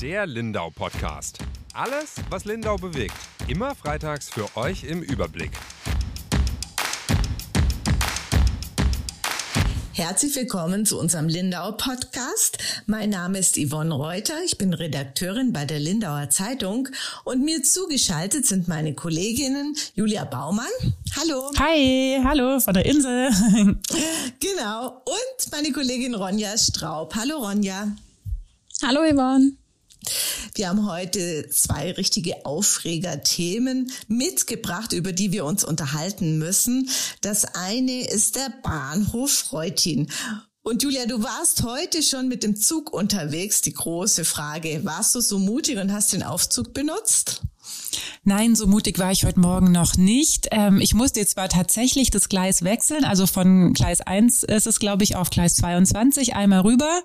Der 0.00 0.26
Lindau 0.26 0.70
Podcast. 0.70 1.38
Alles, 1.74 2.14
was 2.30 2.44
Lindau 2.44 2.76
bewegt. 2.76 3.16
Immer 3.48 3.74
freitags 3.74 4.30
für 4.30 4.56
euch 4.56 4.84
im 4.84 5.02
Überblick. 5.02 5.50
Herzlich 9.92 10.36
willkommen 10.36 10.86
zu 10.86 11.00
unserem 11.00 11.26
Lindau 11.26 11.72
Podcast. 11.72 12.58
Mein 12.86 13.10
Name 13.10 13.40
ist 13.40 13.56
Yvonne 13.56 13.92
Reuter. 13.92 14.34
Ich 14.44 14.56
bin 14.56 14.72
Redakteurin 14.72 15.52
bei 15.52 15.64
der 15.64 15.80
Lindauer 15.80 16.30
Zeitung 16.30 16.88
und 17.24 17.44
mir 17.44 17.64
zugeschaltet 17.64 18.46
sind 18.46 18.68
meine 18.68 18.94
Kolleginnen 18.94 19.74
Julia 19.96 20.24
Baumann. 20.26 20.66
Hallo. 21.16 21.50
Hi, 21.58 22.20
hallo 22.22 22.60
von 22.60 22.74
der 22.74 22.86
Insel. 22.86 23.30
genau. 24.38 25.02
Und 25.04 25.50
meine 25.50 25.72
Kollegin 25.72 26.14
Ronja 26.14 26.56
Straub. 26.56 27.16
Hallo 27.16 27.38
Ronja. 27.38 27.88
Hallo 28.80 29.00
Yvonne. 29.00 29.56
Wir 30.54 30.68
haben 30.68 30.86
heute 30.86 31.48
zwei 31.50 31.92
richtige 31.92 32.44
Aufregerthemen 32.46 33.90
mitgebracht, 34.06 34.92
über 34.92 35.12
die 35.12 35.32
wir 35.32 35.44
uns 35.44 35.64
unterhalten 35.64 36.38
müssen. 36.38 36.88
Das 37.20 37.44
eine 37.54 38.08
ist 38.08 38.36
der 38.36 38.52
Bahnhof 38.62 39.52
Reutin. 39.52 40.10
Und 40.62 40.82
Julia, 40.82 41.06
du 41.06 41.22
warst 41.22 41.62
heute 41.62 42.02
schon 42.02 42.28
mit 42.28 42.42
dem 42.42 42.54
Zug 42.54 42.92
unterwegs. 42.92 43.62
Die 43.62 43.72
große 43.72 44.24
Frage, 44.24 44.80
warst 44.84 45.14
du 45.14 45.20
so 45.20 45.38
mutig 45.38 45.78
und 45.78 45.92
hast 45.92 46.12
den 46.12 46.22
Aufzug 46.22 46.74
benutzt? 46.74 47.42
Nein, 48.24 48.54
so 48.54 48.66
mutig 48.66 48.98
war 48.98 49.12
ich 49.12 49.24
heute 49.24 49.40
Morgen 49.40 49.72
noch 49.72 49.96
nicht. 49.96 50.48
Ähm, 50.50 50.80
ich 50.80 50.94
musste 50.94 51.20
jetzt 51.20 51.32
zwar 51.32 51.48
tatsächlich 51.48 52.10
das 52.10 52.28
Gleis 52.28 52.62
wechseln, 52.62 53.04
also 53.04 53.26
von 53.26 53.72
Gleis 53.72 54.00
1 54.00 54.42
ist 54.42 54.66
es, 54.66 54.80
glaube 54.80 55.04
ich, 55.04 55.16
auf 55.16 55.30
Gleis 55.30 55.56
22 55.56 56.34
einmal 56.34 56.60
rüber 56.60 57.02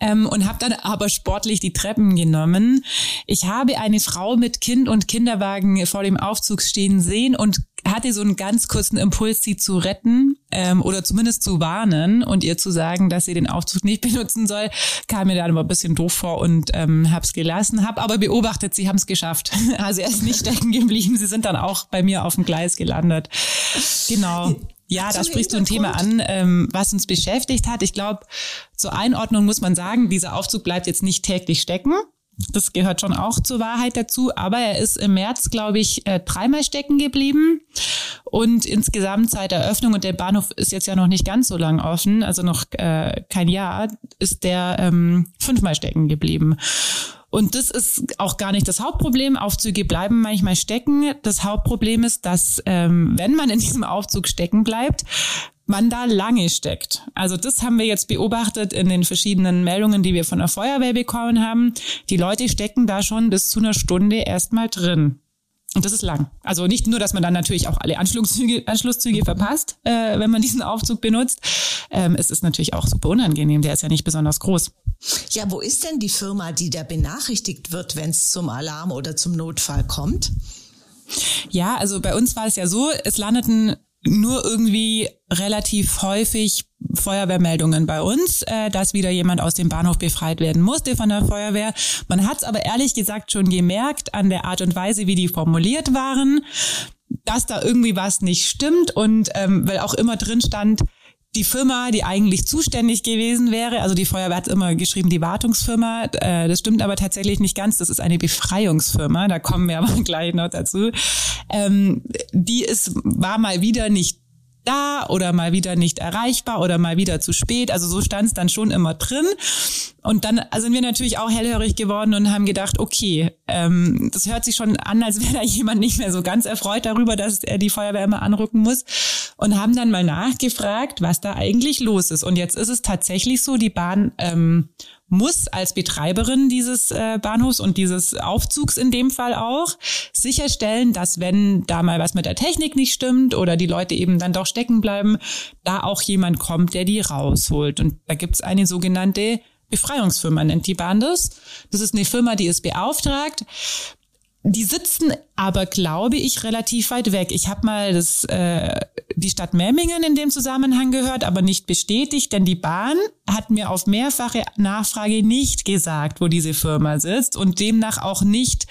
ähm, 0.00 0.26
und 0.26 0.46
habe 0.46 0.58
dann 0.58 0.72
aber 0.72 1.08
sportlich 1.08 1.60
die 1.60 1.72
Treppen 1.72 2.14
genommen. 2.14 2.84
Ich 3.26 3.46
habe 3.46 3.78
eine 3.78 4.00
Frau 4.00 4.36
mit 4.36 4.60
Kind 4.60 4.88
und 4.88 5.08
Kinderwagen 5.08 5.86
vor 5.86 6.02
dem 6.02 6.16
Aufzug 6.16 6.62
stehen 6.62 7.00
sehen 7.00 7.34
und 7.34 7.62
hatte 7.86 8.12
so 8.12 8.20
einen 8.20 8.36
ganz 8.36 8.68
kurzen 8.68 8.96
Impuls, 8.96 9.42
sie 9.42 9.56
zu 9.56 9.78
retten 9.78 10.36
ähm, 10.50 10.82
oder 10.82 11.04
zumindest 11.04 11.42
zu 11.42 11.60
warnen 11.60 12.22
und 12.22 12.44
ihr 12.44 12.56
zu 12.56 12.70
sagen, 12.70 13.10
dass 13.10 13.26
sie 13.26 13.34
den 13.34 13.48
Aufzug 13.48 13.84
nicht 13.84 14.00
benutzen 14.02 14.46
soll, 14.46 14.70
kam 15.08 15.28
mir 15.28 15.36
dann 15.36 15.50
aber 15.50 15.60
ein 15.60 15.68
bisschen 15.68 15.94
doof 15.94 16.12
vor 16.12 16.38
und 16.38 16.70
ähm, 16.74 17.10
habe 17.10 17.24
es 17.24 17.32
gelassen, 17.32 17.86
habe 17.86 18.00
aber 18.00 18.18
beobachtet, 18.18 18.74
sie 18.74 18.88
haben 18.88 18.96
es 18.96 19.06
geschafft. 19.06 19.52
Also 19.78 20.02
er 20.02 20.08
ist 20.08 20.22
nicht 20.22 20.38
stecken 20.46 20.72
geblieben, 20.72 21.16
sie 21.16 21.26
sind 21.26 21.44
dann 21.44 21.56
auch 21.56 21.86
bei 21.86 22.02
mir 22.02 22.24
auf 22.24 22.36
dem 22.36 22.44
Gleis 22.44 22.76
gelandet. 22.76 23.28
Genau. 24.08 24.54
Ja, 24.86 25.10
da 25.12 25.24
sprichst 25.24 25.52
du 25.52 25.56
ein 25.56 25.64
Thema 25.64 25.92
an, 25.92 26.22
ähm, 26.26 26.68
was 26.72 26.92
uns 26.92 27.06
beschäftigt 27.06 27.66
hat. 27.66 27.82
Ich 27.82 27.92
glaube, 27.92 28.20
zur 28.76 28.92
Einordnung 28.92 29.44
muss 29.44 29.60
man 29.60 29.74
sagen, 29.74 30.08
dieser 30.10 30.36
Aufzug 30.36 30.62
bleibt 30.62 30.86
jetzt 30.86 31.02
nicht 31.02 31.24
täglich 31.24 31.60
stecken. 31.60 31.92
Das 32.50 32.72
gehört 32.72 33.00
schon 33.00 33.12
auch 33.12 33.40
zur 33.40 33.60
Wahrheit 33.60 33.96
dazu. 33.96 34.30
Aber 34.34 34.58
er 34.58 34.78
ist 34.78 34.96
im 34.96 35.14
März, 35.14 35.50
glaube 35.50 35.78
ich, 35.78 36.06
äh, 36.06 36.20
dreimal 36.20 36.62
stecken 36.62 36.98
geblieben. 36.98 37.60
Und 38.24 38.66
insgesamt 38.66 39.30
seit 39.30 39.52
Eröffnung, 39.52 39.92
und 39.94 40.04
der 40.04 40.12
Bahnhof 40.12 40.50
ist 40.56 40.72
jetzt 40.72 40.86
ja 40.86 40.96
noch 40.96 41.06
nicht 41.06 41.24
ganz 41.24 41.48
so 41.48 41.56
lang 41.56 41.78
offen, 41.80 42.22
also 42.22 42.42
noch 42.42 42.64
äh, 42.72 43.22
kein 43.28 43.48
Jahr, 43.48 43.88
ist 44.18 44.42
der 44.42 44.76
ähm, 44.80 45.28
fünfmal 45.38 45.74
stecken 45.74 46.08
geblieben. 46.08 46.56
Und 47.30 47.56
das 47.56 47.68
ist 47.70 48.20
auch 48.20 48.36
gar 48.36 48.52
nicht 48.52 48.68
das 48.68 48.78
Hauptproblem. 48.78 49.36
Aufzüge 49.36 49.84
bleiben 49.84 50.20
manchmal 50.20 50.54
stecken. 50.54 51.14
Das 51.22 51.42
Hauptproblem 51.42 52.04
ist, 52.04 52.24
dass 52.26 52.62
ähm, 52.64 53.14
wenn 53.16 53.34
man 53.34 53.50
in 53.50 53.58
diesem 53.58 53.82
Aufzug 53.82 54.28
stecken 54.28 54.62
bleibt, 54.62 55.04
man 55.66 55.90
da 55.90 56.04
lange 56.04 56.48
steckt. 56.50 57.02
Also 57.14 57.36
das 57.36 57.62
haben 57.62 57.78
wir 57.78 57.86
jetzt 57.86 58.08
beobachtet 58.08 58.72
in 58.72 58.88
den 58.88 59.04
verschiedenen 59.04 59.64
Meldungen, 59.64 60.02
die 60.02 60.14
wir 60.14 60.24
von 60.24 60.38
der 60.38 60.48
Feuerwehr 60.48 60.92
bekommen 60.92 61.40
haben. 61.40 61.72
Die 62.10 62.16
Leute 62.16 62.48
stecken 62.48 62.86
da 62.86 63.02
schon 63.02 63.30
bis 63.30 63.48
zu 63.48 63.60
einer 63.60 63.74
Stunde 63.74 64.16
erstmal 64.16 64.68
drin. 64.68 65.20
Und 65.74 65.84
das 65.84 65.92
ist 65.92 66.02
lang. 66.02 66.30
Also 66.44 66.68
nicht 66.68 66.86
nur, 66.86 67.00
dass 67.00 67.14
man 67.14 67.22
dann 67.22 67.32
natürlich 67.32 67.66
auch 67.66 67.78
alle 67.78 67.98
Anschlusszüge, 67.98 68.62
Anschlusszüge 68.66 69.24
verpasst, 69.24 69.76
äh, 69.82 70.18
wenn 70.20 70.30
man 70.30 70.40
diesen 70.40 70.62
Aufzug 70.62 71.00
benutzt. 71.00 71.40
Ähm, 71.90 72.14
es 72.16 72.30
ist 72.30 72.44
natürlich 72.44 72.74
auch 72.74 72.86
super 72.86 73.08
unangenehm. 73.08 73.60
Der 73.60 73.72
ist 73.72 73.82
ja 73.82 73.88
nicht 73.88 74.04
besonders 74.04 74.38
groß. 74.38 74.70
Ja, 75.30 75.50
wo 75.50 75.60
ist 75.60 75.82
denn 75.82 75.98
die 75.98 76.08
Firma, 76.08 76.52
die 76.52 76.70
da 76.70 76.84
benachrichtigt 76.84 77.72
wird, 77.72 77.96
wenn 77.96 78.10
es 78.10 78.30
zum 78.30 78.48
Alarm 78.48 78.92
oder 78.92 79.16
zum 79.16 79.32
Notfall 79.32 79.84
kommt? 79.84 80.30
Ja, 81.50 81.76
also 81.76 82.00
bei 82.00 82.14
uns 82.14 82.36
war 82.36 82.46
es 82.46 82.56
ja 82.56 82.66
so, 82.66 82.90
es 83.04 83.18
landeten 83.18 83.76
nur 84.06 84.44
irgendwie 84.44 85.08
relativ 85.32 86.02
häufig 86.02 86.66
Feuerwehrmeldungen 86.94 87.86
bei 87.86 88.02
uns, 88.02 88.42
äh, 88.42 88.70
dass 88.70 88.92
wieder 88.92 89.10
jemand 89.10 89.40
aus 89.40 89.54
dem 89.54 89.68
Bahnhof 89.68 89.98
befreit 89.98 90.40
werden 90.40 90.62
musste 90.62 90.96
von 90.96 91.08
der 91.08 91.24
Feuerwehr. 91.24 91.72
Man 92.08 92.26
hat 92.26 92.38
es 92.38 92.44
aber 92.44 92.64
ehrlich 92.64 92.94
gesagt 92.94 93.32
schon 93.32 93.48
gemerkt 93.48 94.14
an 94.14 94.30
der 94.30 94.44
Art 94.44 94.60
und 94.60 94.74
Weise, 94.74 95.06
wie 95.06 95.14
die 95.14 95.28
formuliert 95.28 95.94
waren, 95.94 96.44
dass 97.24 97.46
da 97.46 97.62
irgendwie 97.62 97.96
was 97.96 98.20
nicht 98.20 98.48
stimmt 98.48 98.90
und 98.90 99.30
ähm, 99.34 99.66
weil 99.66 99.78
auch 99.78 99.94
immer 99.94 100.16
drin 100.16 100.40
stand, 100.40 100.82
die 101.34 101.44
Firma, 101.44 101.90
die 101.90 102.04
eigentlich 102.04 102.46
zuständig 102.46 103.02
gewesen 103.02 103.50
wäre, 103.50 103.80
also 103.80 103.94
die 103.94 104.04
Feuerwehr 104.04 104.36
hat 104.36 104.48
immer 104.48 104.74
geschrieben, 104.74 105.10
die 105.10 105.20
Wartungsfirma, 105.20 106.04
äh, 106.12 106.48
das 106.48 106.60
stimmt 106.60 106.82
aber 106.82 106.96
tatsächlich 106.96 107.40
nicht 107.40 107.56
ganz, 107.56 107.78
das 107.78 107.90
ist 107.90 108.00
eine 108.00 108.18
Befreiungsfirma, 108.18 109.28
da 109.28 109.38
kommen 109.38 109.68
wir 109.68 109.78
aber 109.82 110.02
gleich 110.02 110.34
noch 110.34 110.48
dazu. 110.48 110.90
Ähm, 111.50 112.02
die 112.32 112.64
ist, 112.64 112.92
war 113.02 113.38
mal 113.38 113.60
wieder 113.60 113.88
nicht 113.88 114.18
da 114.64 115.06
oder 115.08 115.32
mal 115.32 115.52
wieder 115.52 115.76
nicht 115.76 115.98
erreichbar 115.98 116.60
oder 116.60 116.78
mal 116.78 116.96
wieder 116.96 117.20
zu 117.20 117.32
spät. 117.32 117.70
Also 117.70 117.86
so 117.86 118.00
stand 118.00 118.28
es 118.28 118.34
dann 118.34 118.48
schon 118.48 118.70
immer 118.70 118.94
drin. 118.94 119.26
Und 120.06 120.26
dann 120.26 120.42
sind 120.58 120.74
wir 120.74 120.82
natürlich 120.82 121.16
auch 121.16 121.30
hellhörig 121.30 121.76
geworden 121.76 122.12
und 122.12 122.30
haben 122.30 122.44
gedacht, 122.44 122.78
okay, 122.78 123.30
ähm, 123.48 124.10
das 124.12 124.30
hört 124.30 124.44
sich 124.44 124.54
schon 124.54 124.76
an, 124.76 125.02
als 125.02 125.18
wäre 125.22 125.32
da 125.32 125.42
jemand 125.42 125.80
nicht 125.80 125.98
mehr 125.98 126.12
so 126.12 126.22
ganz 126.22 126.44
erfreut 126.44 126.84
darüber, 126.84 127.16
dass 127.16 127.42
er 127.42 127.56
die 127.56 127.70
Feuerwehr 127.70 128.04
immer 128.04 128.20
anrücken 128.20 128.60
muss. 128.60 128.84
Und 129.36 129.58
haben 129.58 129.74
dann 129.74 129.90
mal 129.90 130.04
nachgefragt, 130.04 131.00
was 131.00 131.20
da 131.20 131.34
eigentlich 131.34 131.80
los 131.80 132.10
ist. 132.10 132.22
Und 132.22 132.36
jetzt 132.36 132.54
ist 132.54 132.68
es 132.68 132.82
tatsächlich 132.82 133.42
so, 133.42 133.56
die 133.56 133.70
Bahn 133.70 134.12
ähm, 134.18 134.68
muss 135.08 135.48
als 135.48 135.72
Betreiberin 135.72 136.48
dieses 136.48 136.90
äh, 136.90 137.18
Bahnhofs 137.20 137.58
und 137.58 137.78
dieses 137.78 138.14
Aufzugs 138.14 138.76
in 138.76 138.90
dem 138.90 139.10
Fall 139.10 139.34
auch 139.34 139.68
sicherstellen, 140.12 140.92
dass 140.92 141.18
wenn 141.18 141.64
da 141.66 141.82
mal 141.82 141.98
was 141.98 142.14
mit 142.14 142.26
der 142.26 142.34
Technik 142.34 142.76
nicht 142.76 142.92
stimmt 142.92 143.34
oder 143.34 143.56
die 143.56 143.66
Leute 143.66 143.94
eben 143.94 144.18
dann 144.18 144.32
doch 144.32 144.46
stecken 144.46 144.80
bleiben, 144.80 145.16
da 145.64 145.82
auch 145.82 146.02
jemand 146.02 146.38
kommt, 146.38 146.74
der 146.74 146.84
die 146.84 147.00
rausholt. 147.00 147.80
Und 147.80 147.96
da 148.06 148.14
gibt's 148.14 148.40
eine 148.40 148.66
sogenannte 148.66 149.40
Befreiungsfirma, 149.74 150.44
nennt 150.44 150.66
die 150.66 150.74
Bahn 150.74 151.00
das. 151.00 151.30
Das 151.70 151.80
ist 151.80 151.94
eine 151.94 152.04
Firma, 152.04 152.36
die 152.36 152.46
ist 152.46 152.62
beauftragt, 152.62 153.44
die 154.46 154.64
sitzen 154.64 155.14
aber, 155.36 155.64
glaube 155.64 156.16
ich, 156.16 156.44
relativ 156.44 156.90
weit 156.90 157.12
weg. 157.12 157.32
Ich 157.32 157.48
habe 157.48 157.64
mal 157.64 157.94
das, 157.94 158.24
äh, 158.24 158.78
die 159.16 159.30
Stadt 159.30 159.54
Memmingen 159.54 160.02
in 160.04 160.14
dem 160.14 160.30
Zusammenhang 160.30 160.92
gehört, 160.92 161.24
aber 161.24 161.40
nicht 161.40 161.66
bestätigt, 161.66 162.30
denn 162.30 162.44
die 162.44 162.54
Bahn 162.54 162.96
hat 163.28 163.48
mir 163.48 163.70
auf 163.70 163.86
mehrfache 163.86 164.44
Nachfrage 164.56 165.26
nicht 165.26 165.64
gesagt, 165.64 166.20
wo 166.20 166.28
diese 166.28 166.52
Firma 166.52 167.00
sitzt 167.00 167.36
und 167.36 167.58
demnach 167.58 168.02
auch 168.02 168.20
nicht 168.20 168.66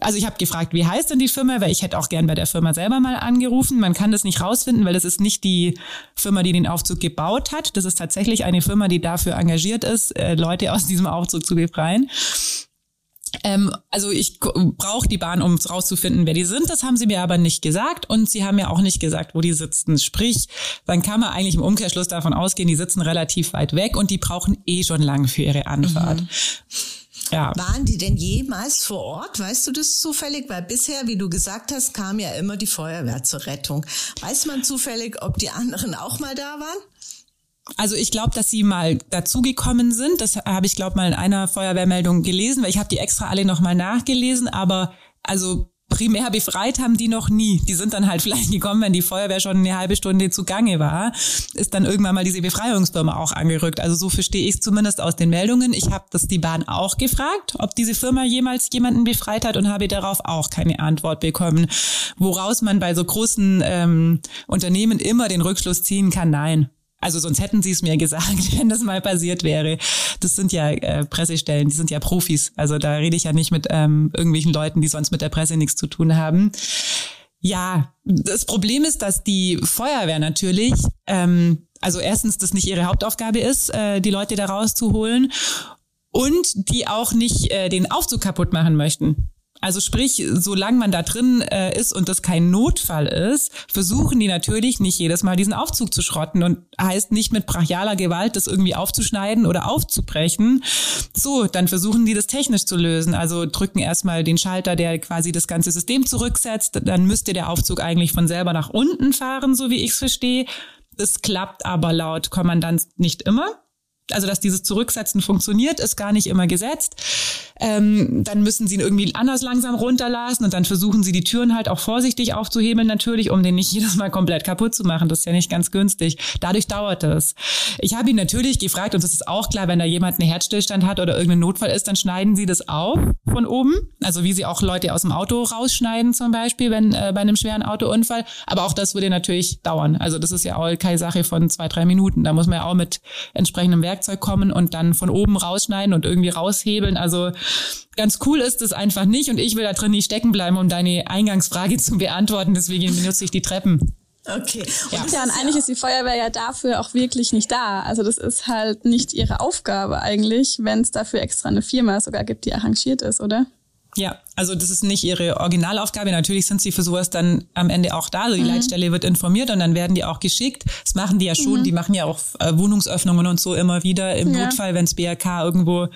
also 0.00 0.18
ich 0.18 0.26
habe 0.26 0.36
gefragt, 0.38 0.72
wie 0.72 0.86
heißt 0.86 1.10
denn 1.10 1.18
die 1.18 1.28
Firma, 1.28 1.60
weil 1.60 1.70
ich 1.70 1.82
hätte 1.82 1.98
auch 1.98 2.08
gern 2.08 2.26
bei 2.26 2.34
der 2.34 2.46
Firma 2.46 2.74
selber 2.74 3.00
mal 3.00 3.16
angerufen. 3.16 3.80
Man 3.80 3.94
kann 3.94 4.12
das 4.12 4.24
nicht 4.24 4.40
rausfinden, 4.40 4.84
weil 4.84 4.94
das 4.94 5.04
ist 5.04 5.20
nicht 5.20 5.44
die 5.44 5.78
Firma, 6.14 6.42
die 6.42 6.52
den 6.52 6.66
Aufzug 6.66 7.00
gebaut 7.00 7.52
hat. 7.52 7.76
Das 7.76 7.84
ist 7.84 7.98
tatsächlich 7.98 8.44
eine 8.44 8.62
Firma, 8.62 8.88
die 8.88 9.00
dafür 9.00 9.34
engagiert 9.34 9.84
ist, 9.84 10.16
äh, 10.18 10.34
Leute 10.34 10.72
aus 10.72 10.86
diesem 10.86 11.06
Aufzug 11.06 11.46
zu 11.46 11.54
befreien. 11.54 12.10
Ähm, 13.44 13.70
also 13.90 14.10
ich 14.10 14.40
brauche 14.40 15.08
die 15.08 15.18
Bahn, 15.18 15.42
um 15.42 15.56
rauszufinden, 15.56 16.26
wer 16.26 16.34
die 16.34 16.44
sind. 16.44 16.68
Das 16.68 16.82
haben 16.82 16.96
sie 16.96 17.06
mir 17.06 17.20
aber 17.22 17.38
nicht 17.38 17.62
gesagt 17.62 18.08
und 18.08 18.28
sie 18.28 18.44
haben 18.44 18.56
mir 18.56 18.70
auch 18.70 18.80
nicht 18.80 19.00
gesagt, 19.00 19.34
wo 19.34 19.40
die 19.40 19.52
sitzen. 19.52 19.98
Sprich, 19.98 20.48
dann 20.86 21.02
kann 21.02 21.20
man 21.20 21.30
eigentlich 21.30 21.54
im 21.54 21.62
Umkehrschluss 21.62 22.08
davon 22.08 22.34
ausgehen, 22.34 22.68
die 22.68 22.76
sitzen 22.76 23.00
relativ 23.00 23.52
weit 23.52 23.74
weg 23.74 23.96
und 23.96 24.10
die 24.10 24.18
brauchen 24.18 24.58
eh 24.66 24.82
schon 24.82 25.02
lang 25.02 25.28
für 25.28 25.42
ihre 25.42 25.66
Anfahrt. 25.66 26.22
Mhm. 26.22 26.28
Ja. 27.30 27.52
Waren 27.56 27.84
die 27.84 27.98
denn 27.98 28.16
jemals 28.16 28.84
vor 28.84 29.02
Ort? 29.02 29.38
Weißt 29.38 29.66
du 29.66 29.72
das 29.72 29.98
zufällig? 30.00 30.48
Weil 30.48 30.62
bisher, 30.62 31.06
wie 31.06 31.16
du 31.16 31.28
gesagt 31.28 31.72
hast, 31.72 31.94
kam 31.94 32.18
ja 32.18 32.32
immer 32.32 32.56
die 32.56 32.66
Feuerwehr 32.66 33.22
zur 33.22 33.46
Rettung. 33.46 33.86
Weiß 34.20 34.46
man 34.46 34.64
zufällig, 34.64 35.22
ob 35.22 35.38
die 35.38 35.50
anderen 35.50 35.94
auch 35.94 36.18
mal 36.18 36.34
da 36.34 36.58
waren? 36.58 36.78
Also 37.76 37.94
ich 37.94 38.10
glaube, 38.10 38.34
dass 38.34 38.50
sie 38.50 38.62
mal 38.62 38.98
dazugekommen 39.10 39.92
sind. 39.92 40.20
Das 40.20 40.36
habe 40.36 40.66
ich, 40.66 40.74
glaube 40.74 40.96
mal 40.96 41.08
in 41.08 41.14
einer 41.14 41.46
Feuerwehrmeldung 41.46 42.22
gelesen, 42.22 42.62
weil 42.62 42.70
ich 42.70 42.78
habe 42.78 42.88
die 42.88 42.98
extra 42.98 43.28
alle 43.28 43.44
nochmal 43.44 43.74
nachgelesen. 43.74 44.48
Aber 44.48 44.92
also 45.22 45.70
primär 45.90 46.30
befreit 46.30 46.78
haben 46.78 46.96
die 46.96 47.08
noch 47.08 47.28
nie. 47.28 47.60
Die 47.68 47.74
sind 47.74 47.92
dann 47.92 48.06
halt 48.06 48.22
vielleicht 48.22 48.50
gekommen, 48.50 48.80
wenn 48.80 48.92
die 48.92 49.02
Feuerwehr 49.02 49.40
schon 49.40 49.58
eine 49.58 49.76
halbe 49.76 49.96
Stunde 49.96 50.30
zugange 50.30 50.78
war, 50.78 51.12
ist 51.54 51.74
dann 51.74 51.84
irgendwann 51.84 52.14
mal 52.14 52.24
diese 52.24 52.40
Befreiungsfirma 52.40 53.16
auch 53.16 53.32
angerückt. 53.32 53.80
Also 53.80 53.96
so 53.96 54.08
verstehe 54.08 54.48
ich 54.48 54.54
es 54.54 54.60
zumindest 54.60 55.00
aus 55.00 55.16
den 55.16 55.28
Meldungen. 55.28 55.74
Ich 55.74 55.90
habe 55.90 56.06
das 56.10 56.26
die 56.26 56.38
Bahn 56.38 56.66
auch 56.66 56.96
gefragt, 56.96 57.56
ob 57.58 57.74
diese 57.74 57.94
Firma 57.94 58.24
jemals 58.24 58.68
jemanden 58.72 59.04
befreit 59.04 59.44
hat 59.44 59.56
und 59.56 59.68
habe 59.68 59.88
darauf 59.88 60.20
auch 60.24 60.48
keine 60.48 60.78
Antwort 60.78 61.20
bekommen. 61.20 61.66
Woraus 62.16 62.62
man 62.62 62.78
bei 62.80 62.94
so 62.94 63.04
großen 63.04 63.62
ähm, 63.64 64.20
Unternehmen 64.46 64.98
immer 64.98 65.28
den 65.28 65.42
Rückschluss 65.42 65.82
ziehen 65.82 66.10
kann, 66.10 66.30
nein. 66.30 66.70
Also 67.00 67.18
sonst 67.18 67.40
hätten 67.40 67.62
sie 67.62 67.70
es 67.70 67.82
mir 67.82 67.96
gesagt, 67.96 68.58
wenn 68.58 68.68
das 68.68 68.80
mal 68.80 69.00
passiert 69.00 69.42
wäre. 69.42 69.78
Das 70.20 70.36
sind 70.36 70.52
ja 70.52 70.70
äh, 70.70 71.04
Pressestellen, 71.04 71.68
die 71.68 71.74
sind 71.74 71.90
ja 71.90 71.98
Profis. 71.98 72.52
Also 72.56 72.78
da 72.78 72.96
rede 72.96 73.16
ich 73.16 73.24
ja 73.24 73.32
nicht 73.32 73.50
mit 73.50 73.66
ähm, 73.70 74.10
irgendwelchen 74.16 74.52
Leuten, 74.52 74.80
die 74.80 74.88
sonst 74.88 75.10
mit 75.10 75.22
der 75.22 75.28
Presse 75.28 75.56
nichts 75.56 75.76
zu 75.76 75.86
tun 75.86 76.16
haben. 76.16 76.52
Ja, 77.40 77.94
das 78.04 78.44
Problem 78.44 78.84
ist, 78.84 79.00
dass 79.00 79.24
die 79.24 79.58
Feuerwehr 79.62 80.18
natürlich, 80.18 80.74
ähm, 81.06 81.66
also 81.80 81.98
erstens, 81.98 82.36
das 82.36 82.52
nicht 82.52 82.66
ihre 82.66 82.84
Hauptaufgabe 82.84 83.38
ist, 83.38 83.70
äh, 83.70 84.00
die 84.00 84.10
Leute 84.10 84.36
da 84.36 84.44
rauszuholen 84.44 85.32
und 86.10 86.68
die 86.70 86.86
auch 86.86 87.14
nicht 87.14 87.50
äh, 87.50 87.70
den 87.70 87.90
Aufzug 87.90 88.20
kaputt 88.20 88.52
machen 88.52 88.76
möchten. 88.76 89.30
Also 89.60 89.80
sprich, 89.80 90.24
solange 90.32 90.78
man 90.78 90.90
da 90.90 91.02
drin 91.02 91.42
äh, 91.42 91.78
ist 91.78 91.92
und 91.94 92.08
das 92.08 92.22
kein 92.22 92.50
Notfall 92.50 93.06
ist, 93.06 93.52
versuchen 93.70 94.18
die 94.18 94.28
natürlich 94.28 94.80
nicht 94.80 94.98
jedes 94.98 95.22
Mal 95.22 95.36
diesen 95.36 95.52
Aufzug 95.52 95.92
zu 95.92 96.00
schrotten 96.00 96.42
und 96.42 96.58
heißt 96.80 97.12
nicht 97.12 97.32
mit 97.32 97.46
brachialer 97.46 97.96
Gewalt 97.96 98.36
das 98.36 98.46
irgendwie 98.46 98.74
aufzuschneiden 98.74 99.44
oder 99.44 99.68
aufzubrechen. 99.68 100.64
So, 101.14 101.46
dann 101.46 101.68
versuchen 101.68 102.06
die 102.06 102.14
das 102.14 102.26
technisch 102.26 102.64
zu 102.64 102.76
lösen. 102.76 103.14
Also 103.14 103.44
drücken 103.44 103.80
erstmal 103.80 104.24
den 104.24 104.38
Schalter, 104.38 104.76
der 104.76 104.98
quasi 104.98 105.32
das 105.32 105.46
ganze 105.46 105.72
System 105.72 106.06
zurücksetzt. 106.06 106.80
Dann 106.82 107.04
müsste 107.04 107.32
der 107.32 107.50
Aufzug 107.50 107.80
eigentlich 107.80 108.12
von 108.12 108.28
selber 108.28 108.52
nach 108.52 108.70
unten 108.70 109.12
fahren, 109.12 109.54
so 109.54 109.68
wie 109.68 109.84
ich 109.84 109.90
es 109.90 109.98
verstehe. 109.98 110.46
Das 110.96 111.20
klappt 111.20 111.66
aber 111.66 111.92
laut 111.92 112.30
Kommandant 112.30 112.82
nicht 112.96 113.22
immer 113.22 113.46
also 114.12 114.26
dass 114.26 114.40
dieses 114.40 114.62
Zurücksetzen 114.62 115.20
funktioniert, 115.20 115.80
ist 115.80 115.96
gar 115.96 116.12
nicht 116.12 116.26
immer 116.26 116.46
gesetzt. 116.46 116.96
Ähm, 117.60 118.24
dann 118.24 118.42
müssen 118.42 118.66
sie 118.66 118.76
ihn 118.76 118.80
irgendwie 118.80 119.14
anders 119.14 119.42
langsam 119.42 119.74
runterlassen 119.74 120.44
und 120.44 120.54
dann 120.54 120.64
versuchen 120.64 121.02
sie 121.02 121.12
die 121.12 121.24
Türen 121.24 121.54
halt 121.54 121.68
auch 121.68 121.78
vorsichtig 121.78 122.32
aufzuhebeln 122.32 122.86
natürlich, 122.86 123.30
um 123.30 123.42
den 123.42 123.54
nicht 123.54 123.72
jedes 123.72 123.96
Mal 123.96 124.10
komplett 124.10 124.44
kaputt 124.44 124.74
zu 124.74 124.84
machen. 124.84 125.08
Das 125.08 125.20
ist 125.20 125.24
ja 125.26 125.32
nicht 125.32 125.50
ganz 125.50 125.70
günstig. 125.70 126.16
Dadurch 126.40 126.66
dauert 126.66 127.04
es. 127.04 127.34
Ich 127.78 127.94
habe 127.94 128.10
ihn 128.10 128.16
natürlich 128.16 128.58
gefragt 128.58 128.94
und 128.94 129.04
das 129.04 129.12
ist 129.12 129.28
auch 129.28 129.50
klar, 129.50 129.68
wenn 129.68 129.78
da 129.78 129.84
jemand 129.84 130.18
einen 130.18 130.30
Herzstillstand 130.30 130.86
hat 130.86 131.00
oder 131.00 131.16
irgendein 131.16 131.40
Notfall 131.40 131.70
ist, 131.70 131.86
dann 131.88 131.96
schneiden 131.96 132.34
sie 132.34 132.46
das 132.46 132.68
auf 132.68 132.98
von 133.30 133.46
oben. 133.46 133.74
Also 134.02 134.24
wie 134.24 134.32
sie 134.32 134.46
auch 134.46 134.62
Leute 134.62 134.94
aus 134.94 135.02
dem 135.02 135.12
Auto 135.12 135.42
rausschneiden 135.42 136.14
zum 136.14 136.32
Beispiel, 136.32 136.70
wenn 136.70 136.92
äh, 136.92 137.12
bei 137.14 137.20
einem 137.20 137.36
schweren 137.36 137.62
Autounfall. 137.62 138.24
Aber 138.46 138.64
auch 138.64 138.72
das 138.72 138.94
würde 138.94 139.10
natürlich 139.10 139.62
dauern. 139.62 139.96
Also 139.96 140.18
das 140.18 140.30
ist 140.30 140.44
ja 140.44 140.56
auch 140.56 140.70
keine 140.78 140.98
Sache 140.98 141.24
von 141.24 141.50
zwei, 141.50 141.68
drei 141.68 141.84
Minuten. 141.84 142.24
Da 142.24 142.32
muss 142.32 142.46
man 142.46 142.58
ja 142.58 142.64
auch 142.64 142.74
mit 142.74 143.00
entsprechendem 143.34 143.82
Werk 143.82 143.99
Werkzeug 144.00 144.20
kommen 144.20 144.50
und 144.50 144.72
dann 144.72 144.94
von 144.94 145.10
oben 145.10 145.36
rausschneiden 145.36 145.92
und 145.92 146.04
irgendwie 146.04 146.30
raushebeln. 146.30 146.96
Also 146.96 147.32
ganz 147.96 148.18
cool 148.24 148.40
ist 148.40 148.62
es 148.62 148.72
einfach 148.72 149.04
nicht 149.04 149.28
und 149.28 149.38
ich 149.38 149.56
will 149.56 149.64
da 149.64 149.74
drin 149.74 149.90
nicht 149.90 150.06
stecken 150.06 150.32
bleiben, 150.32 150.56
um 150.56 150.68
deine 150.68 151.04
Eingangsfrage 151.06 151.76
zu 151.78 151.98
beantworten. 151.98 152.54
Deswegen 152.54 152.94
benutze 152.96 153.24
ich 153.24 153.30
die 153.30 153.42
Treppen. 153.42 153.94
Okay. 154.24 154.64
Ja. 154.90 155.04
ja, 155.10 155.22
und 155.22 155.30
eigentlich 155.30 155.56
ist 155.56 155.68
die 155.68 155.74
Feuerwehr 155.74 156.14
ja 156.14 156.30
dafür 156.30 156.80
auch 156.80 156.94
wirklich 156.94 157.32
nicht 157.32 157.50
da. 157.50 157.80
Also 157.80 158.02
das 158.02 158.18
ist 158.18 158.46
halt 158.46 158.84
nicht 158.84 159.12
ihre 159.12 159.40
Aufgabe 159.40 160.02
eigentlich, 160.02 160.58
wenn 160.60 160.80
es 160.80 160.90
dafür 160.90 161.20
extra 161.20 161.48
eine 161.48 161.62
Firma 161.62 162.00
sogar 162.00 162.24
gibt, 162.24 162.44
die 162.44 162.54
arrangiert 162.54 163.02
ist, 163.02 163.20
oder? 163.20 163.46
Ja, 163.96 164.18
also 164.36 164.54
das 164.54 164.70
ist 164.70 164.84
nicht 164.84 165.04
ihre 165.04 165.38
Originalaufgabe. 165.38 166.10
Natürlich 166.12 166.46
sind 166.46 166.62
sie 166.62 166.72
für 166.72 166.82
sowas 166.82 167.10
dann 167.10 167.44
am 167.54 167.70
Ende 167.70 167.94
auch 167.94 168.08
da. 168.08 168.22
Also 168.22 168.36
die 168.36 168.42
mhm. 168.42 168.48
Leitstelle 168.48 168.92
wird 168.92 169.04
informiert 169.04 169.50
und 169.50 169.58
dann 169.58 169.74
werden 169.74 169.94
die 169.94 170.04
auch 170.04 170.20
geschickt. 170.20 170.64
Das 170.84 170.94
machen 170.94 171.18
die 171.18 171.26
ja 171.26 171.34
schon. 171.34 171.60
Mhm. 171.60 171.64
Die 171.64 171.72
machen 171.72 171.94
ja 171.94 172.04
auch 172.04 172.20
äh, 172.38 172.56
Wohnungsöffnungen 172.56 173.26
und 173.26 173.40
so 173.40 173.54
immer 173.54 173.82
wieder 173.82 174.14
im 174.16 174.32
ja. 174.32 174.44
Notfall, 174.44 174.74
wenns 174.74 174.94
BRK 174.94 175.44
irgendwo 175.44 175.88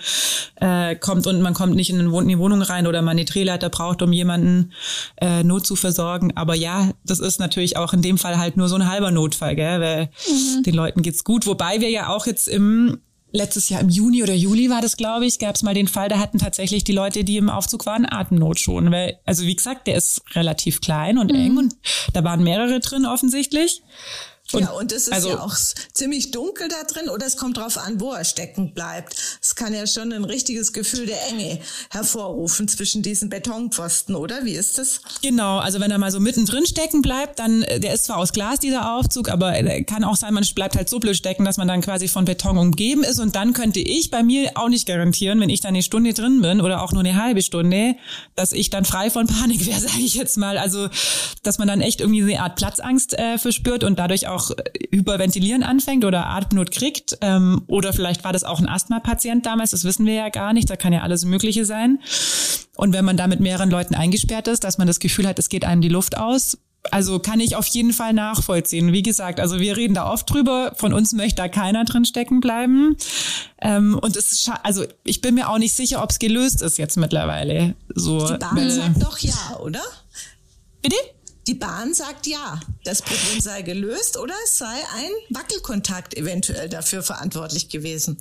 äh, 0.57 0.95
kommt 0.95 1.25
und 1.25 1.41
man 1.41 1.53
kommt 1.53 1.75
nicht 1.75 1.89
in, 1.89 1.99
in 1.99 2.27
die 2.27 2.37
Wohnung 2.37 2.61
rein 2.61 2.85
oder 2.85 3.01
man 3.01 3.11
eine 3.11 3.25
Drehleiter 3.25 3.69
braucht, 3.69 4.01
um 4.01 4.11
jemanden 4.11 4.73
äh, 5.21 5.43
Not 5.43 5.65
zu 5.65 5.75
versorgen. 5.75 6.35
Aber 6.35 6.55
ja, 6.55 6.91
das 7.05 7.19
ist 7.19 7.39
natürlich 7.39 7.77
auch 7.77 7.93
in 7.93 8.01
dem 8.01 8.17
Fall 8.17 8.37
halt 8.37 8.57
nur 8.57 8.67
so 8.67 8.75
ein 8.75 8.89
halber 8.89 9.11
Notfall, 9.11 9.55
gell? 9.55 9.79
weil 9.79 10.09
mhm. 10.29 10.63
den 10.63 10.75
Leuten 10.75 11.01
geht's 11.01 11.23
gut. 11.23 11.47
Wobei 11.47 11.79
wir 11.79 11.89
ja 11.89 12.09
auch 12.09 12.27
jetzt 12.27 12.47
im 12.47 12.99
letztes 13.35 13.69
Jahr 13.69 13.81
im 13.81 13.89
Juni 13.89 14.23
oder 14.23 14.33
Juli 14.33 14.69
war 14.69 14.81
das, 14.81 14.97
glaube 14.97 15.25
ich, 15.25 15.39
gab 15.39 15.55
es 15.55 15.63
mal 15.63 15.73
den 15.73 15.87
Fall, 15.87 16.09
da 16.09 16.19
hatten 16.19 16.39
tatsächlich 16.39 16.83
die 16.83 16.93
Leute, 16.93 17.23
die 17.23 17.37
im 17.37 17.49
Aufzug 17.49 17.85
waren, 17.85 18.07
Atemnot 18.09 18.59
schon. 18.59 18.91
Weil, 18.91 19.19
also 19.25 19.45
wie 19.45 19.55
gesagt, 19.55 19.87
der 19.87 19.95
ist 19.95 20.23
relativ 20.33 20.81
klein 20.81 21.17
und 21.17 21.31
mhm. 21.31 21.39
eng 21.39 21.57
und 21.57 21.75
da 22.13 22.23
waren 22.23 22.43
mehrere 22.43 22.79
drin 22.79 23.05
offensichtlich. 23.05 23.83
Und 24.55 24.63
ja, 24.63 24.71
und 24.71 24.91
es 24.91 25.07
ist 25.07 25.13
also, 25.13 25.29
ja 25.29 25.39
auch 25.41 25.55
ziemlich 25.93 26.31
dunkel 26.31 26.67
da 26.67 26.83
drin 26.83 27.09
oder 27.09 27.25
es 27.25 27.37
kommt 27.37 27.57
drauf 27.57 27.77
an, 27.77 27.99
wo 27.99 28.11
er 28.11 28.25
stecken 28.25 28.73
bleibt. 28.73 29.15
Es 29.41 29.55
kann 29.55 29.73
ja 29.73 29.85
schon 29.87 30.11
ein 30.13 30.23
richtiges 30.23 30.73
Gefühl 30.73 31.05
der 31.05 31.27
Enge 31.27 31.59
hervorrufen 31.89 32.67
zwischen 32.67 33.01
diesen 33.01 33.29
Betonpfosten, 33.29 34.15
oder? 34.15 34.45
Wie 34.45 34.53
ist 34.53 34.77
das? 34.77 35.01
Genau, 35.21 35.57
also 35.59 35.79
wenn 35.79 35.91
er 35.91 35.97
mal 35.97 36.11
so 36.11 36.19
mittendrin 36.19 36.65
stecken 36.65 37.01
bleibt, 37.01 37.39
dann, 37.39 37.63
äh, 37.63 37.79
der 37.79 37.93
ist 37.93 38.05
zwar 38.05 38.17
aus 38.17 38.33
Glas, 38.33 38.59
dieser 38.59 38.95
Aufzug, 38.95 39.29
aber 39.29 39.53
kann 39.83 40.03
auch 40.03 40.15
sein, 40.15 40.33
man 40.33 40.45
bleibt 40.55 40.75
halt 40.75 40.89
so 40.89 40.99
blöd 40.99 41.15
stecken, 41.15 41.45
dass 41.45 41.57
man 41.57 41.67
dann 41.67 41.81
quasi 41.81 42.07
von 42.07 42.25
Beton 42.25 42.57
umgeben 42.57 43.03
ist 43.03 43.19
und 43.19 43.35
dann 43.35 43.53
könnte 43.53 43.79
ich 43.79 44.11
bei 44.11 44.23
mir 44.23 44.51
auch 44.55 44.69
nicht 44.69 44.87
garantieren, 44.87 45.39
wenn 45.39 45.49
ich 45.49 45.61
da 45.61 45.69
eine 45.69 45.83
Stunde 45.83 46.13
drin 46.13 46.41
bin 46.41 46.61
oder 46.61 46.81
auch 46.81 46.91
nur 46.91 47.01
eine 47.01 47.21
halbe 47.21 47.41
Stunde, 47.41 47.95
dass 48.35 48.51
ich 48.51 48.69
dann 48.69 48.85
frei 48.85 49.09
von 49.09 49.27
Panik 49.27 49.65
wäre, 49.65 49.79
sage 49.79 49.99
ich 49.99 50.15
jetzt 50.15 50.37
mal. 50.37 50.57
Also, 50.57 50.89
dass 51.43 51.57
man 51.57 51.67
dann 51.67 51.81
echt 51.81 52.01
irgendwie 52.01 52.23
eine 52.23 52.41
Art 52.41 52.55
Platzangst 52.55 53.17
äh, 53.17 53.37
verspürt 53.37 53.83
und 53.83 53.99
dadurch 53.99 54.27
auch 54.27 54.44
auch 54.45 54.55
hyperventilieren 54.91 55.63
anfängt 55.63 56.05
oder 56.05 56.27
Atemnot 56.27 56.71
kriegt. 56.71 57.17
Ähm, 57.21 57.63
oder 57.67 57.93
vielleicht 57.93 58.23
war 58.23 58.33
das 58.33 58.43
auch 58.43 58.59
ein 58.59 58.69
Asthma-Patient 58.69 59.45
damals, 59.45 59.71
das 59.71 59.83
wissen 59.83 60.05
wir 60.05 60.13
ja 60.13 60.29
gar 60.29 60.53
nicht. 60.53 60.69
Da 60.69 60.75
kann 60.75 60.93
ja 60.93 61.01
alles 61.01 61.25
Mögliche 61.25 61.65
sein. 61.65 61.99
Und 62.75 62.93
wenn 62.93 63.05
man 63.05 63.17
da 63.17 63.27
mit 63.27 63.39
mehreren 63.39 63.69
Leuten 63.69 63.95
eingesperrt 63.95 64.47
ist, 64.47 64.63
dass 64.63 64.77
man 64.77 64.87
das 64.87 64.99
Gefühl 64.99 65.27
hat, 65.27 65.39
es 65.39 65.49
geht 65.49 65.65
einem 65.65 65.81
die 65.81 65.89
Luft 65.89 66.17
aus, 66.17 66.57
also 66.91 67.17
kann 67.19 67.39
ich 67.39 67.55
auf 67.55 67.65
jeden 67.67 67.93
Fall 67.93 68.13
nachvollziehen. 68.13 68.93
Wie 68.93 69.01
gesagt, 69.01 69.39
also 69.39 69.59
wir 69.59 69.75
reden 69.75 69.95
da 69.95 70.11
oft 70.11 70.29
drüber. 70.29 70.73
Von 70.75 70.93
uns 70.93 71.13
möchte 71.13 71.37
da 71.37 71.47
keiner 71.47 71.83
drin 71.83 72.05
stecken 72.05 72.41
bleiben. 72.41 72.95
Ähm, 73.59 73.97
und 73.99 74.15
es 74.15 74.31
ist, 74.31 74.51
also 74.61 74.85
ich 75.03 75.21
bin 75.21 75.33
mir 75.33 75.49
auch 75.49 75.57
nicht 75.57 75.75
sicher, 75.75 76.03
ob 76.03 76.11
es 76.11 76.19
gelöst 76.19 76.61
ist 76.61 76.77
jetzt 76.77 76.97
mittlerweile. 76.97 77.75
So, 77.95 78.27
Die 78.27 78.37
Bahn 78.37 78.57
äh, 78.57 78.69
sagt 78.69 79.01
doch 79.01 79.17
ja, 79.17 79.57
oder? 79.63 79.81
Bitte? 80.83 80.97
Die 81.47 81.53
Bahn 81.53 81.93
sagt 81.93 82.27
ja, 82.27 82.59
das 82.83 83.01
Problem 83.01 83.39
sei 83.39 83.61
gelöst 83.61 84.17
oder 84.17 84.33
es 84.45 84.57
sei 84.57 84.65
ein 84.65 85.11
Wackelkontakt 85.29 86.17
eventuell 86.17 86.69
dafür 86.69 87.03
verantwortlich 87.03 87.69
gewesen. 87.69 88.17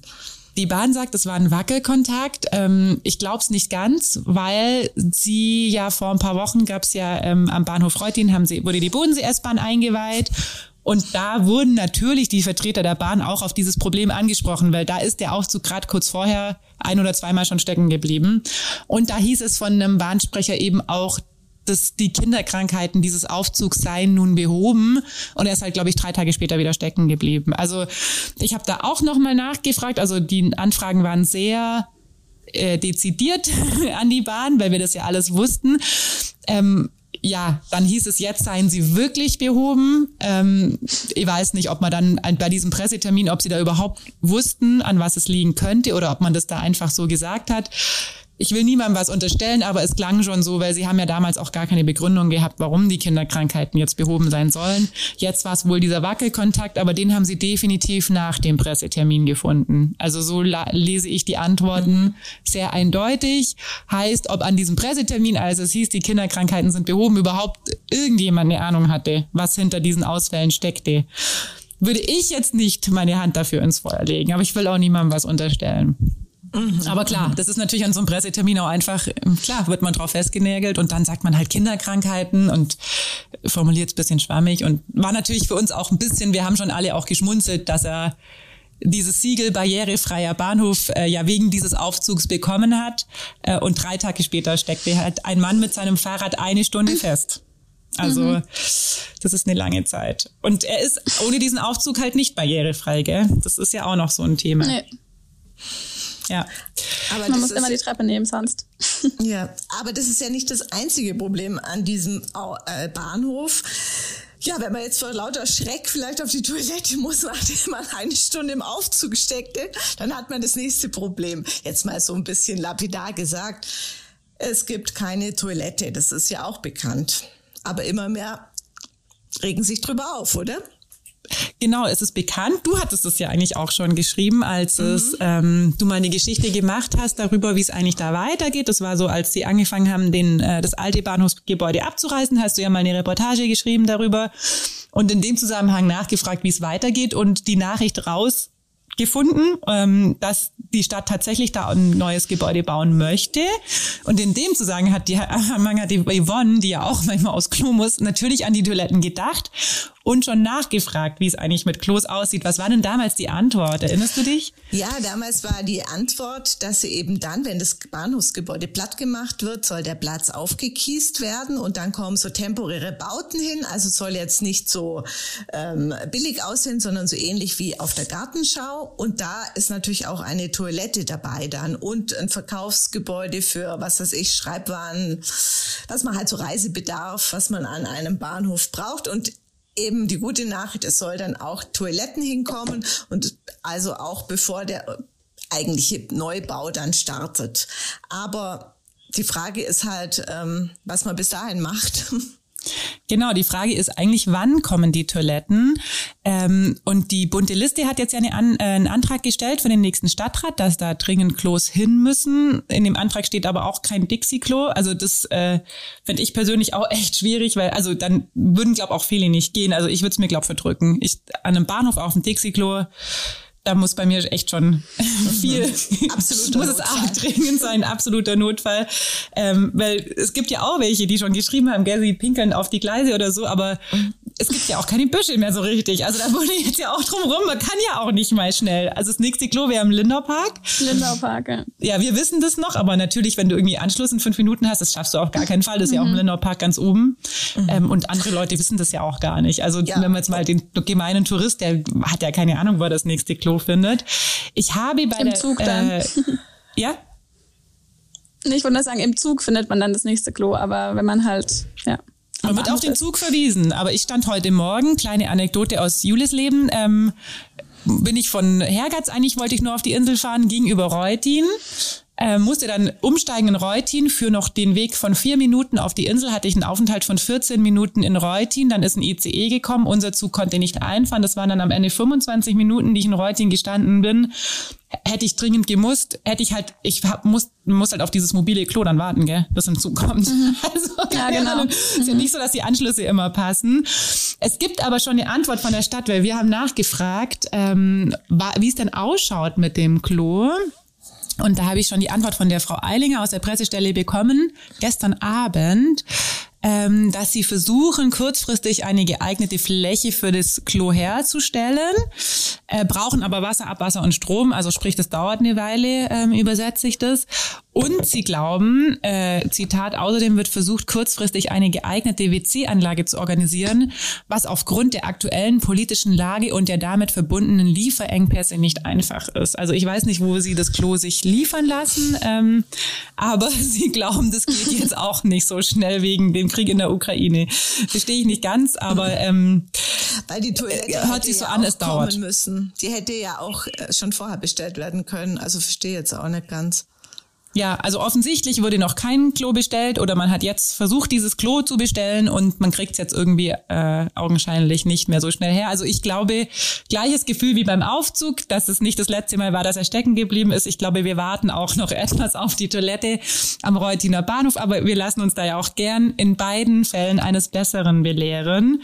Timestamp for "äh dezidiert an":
32.53-34.11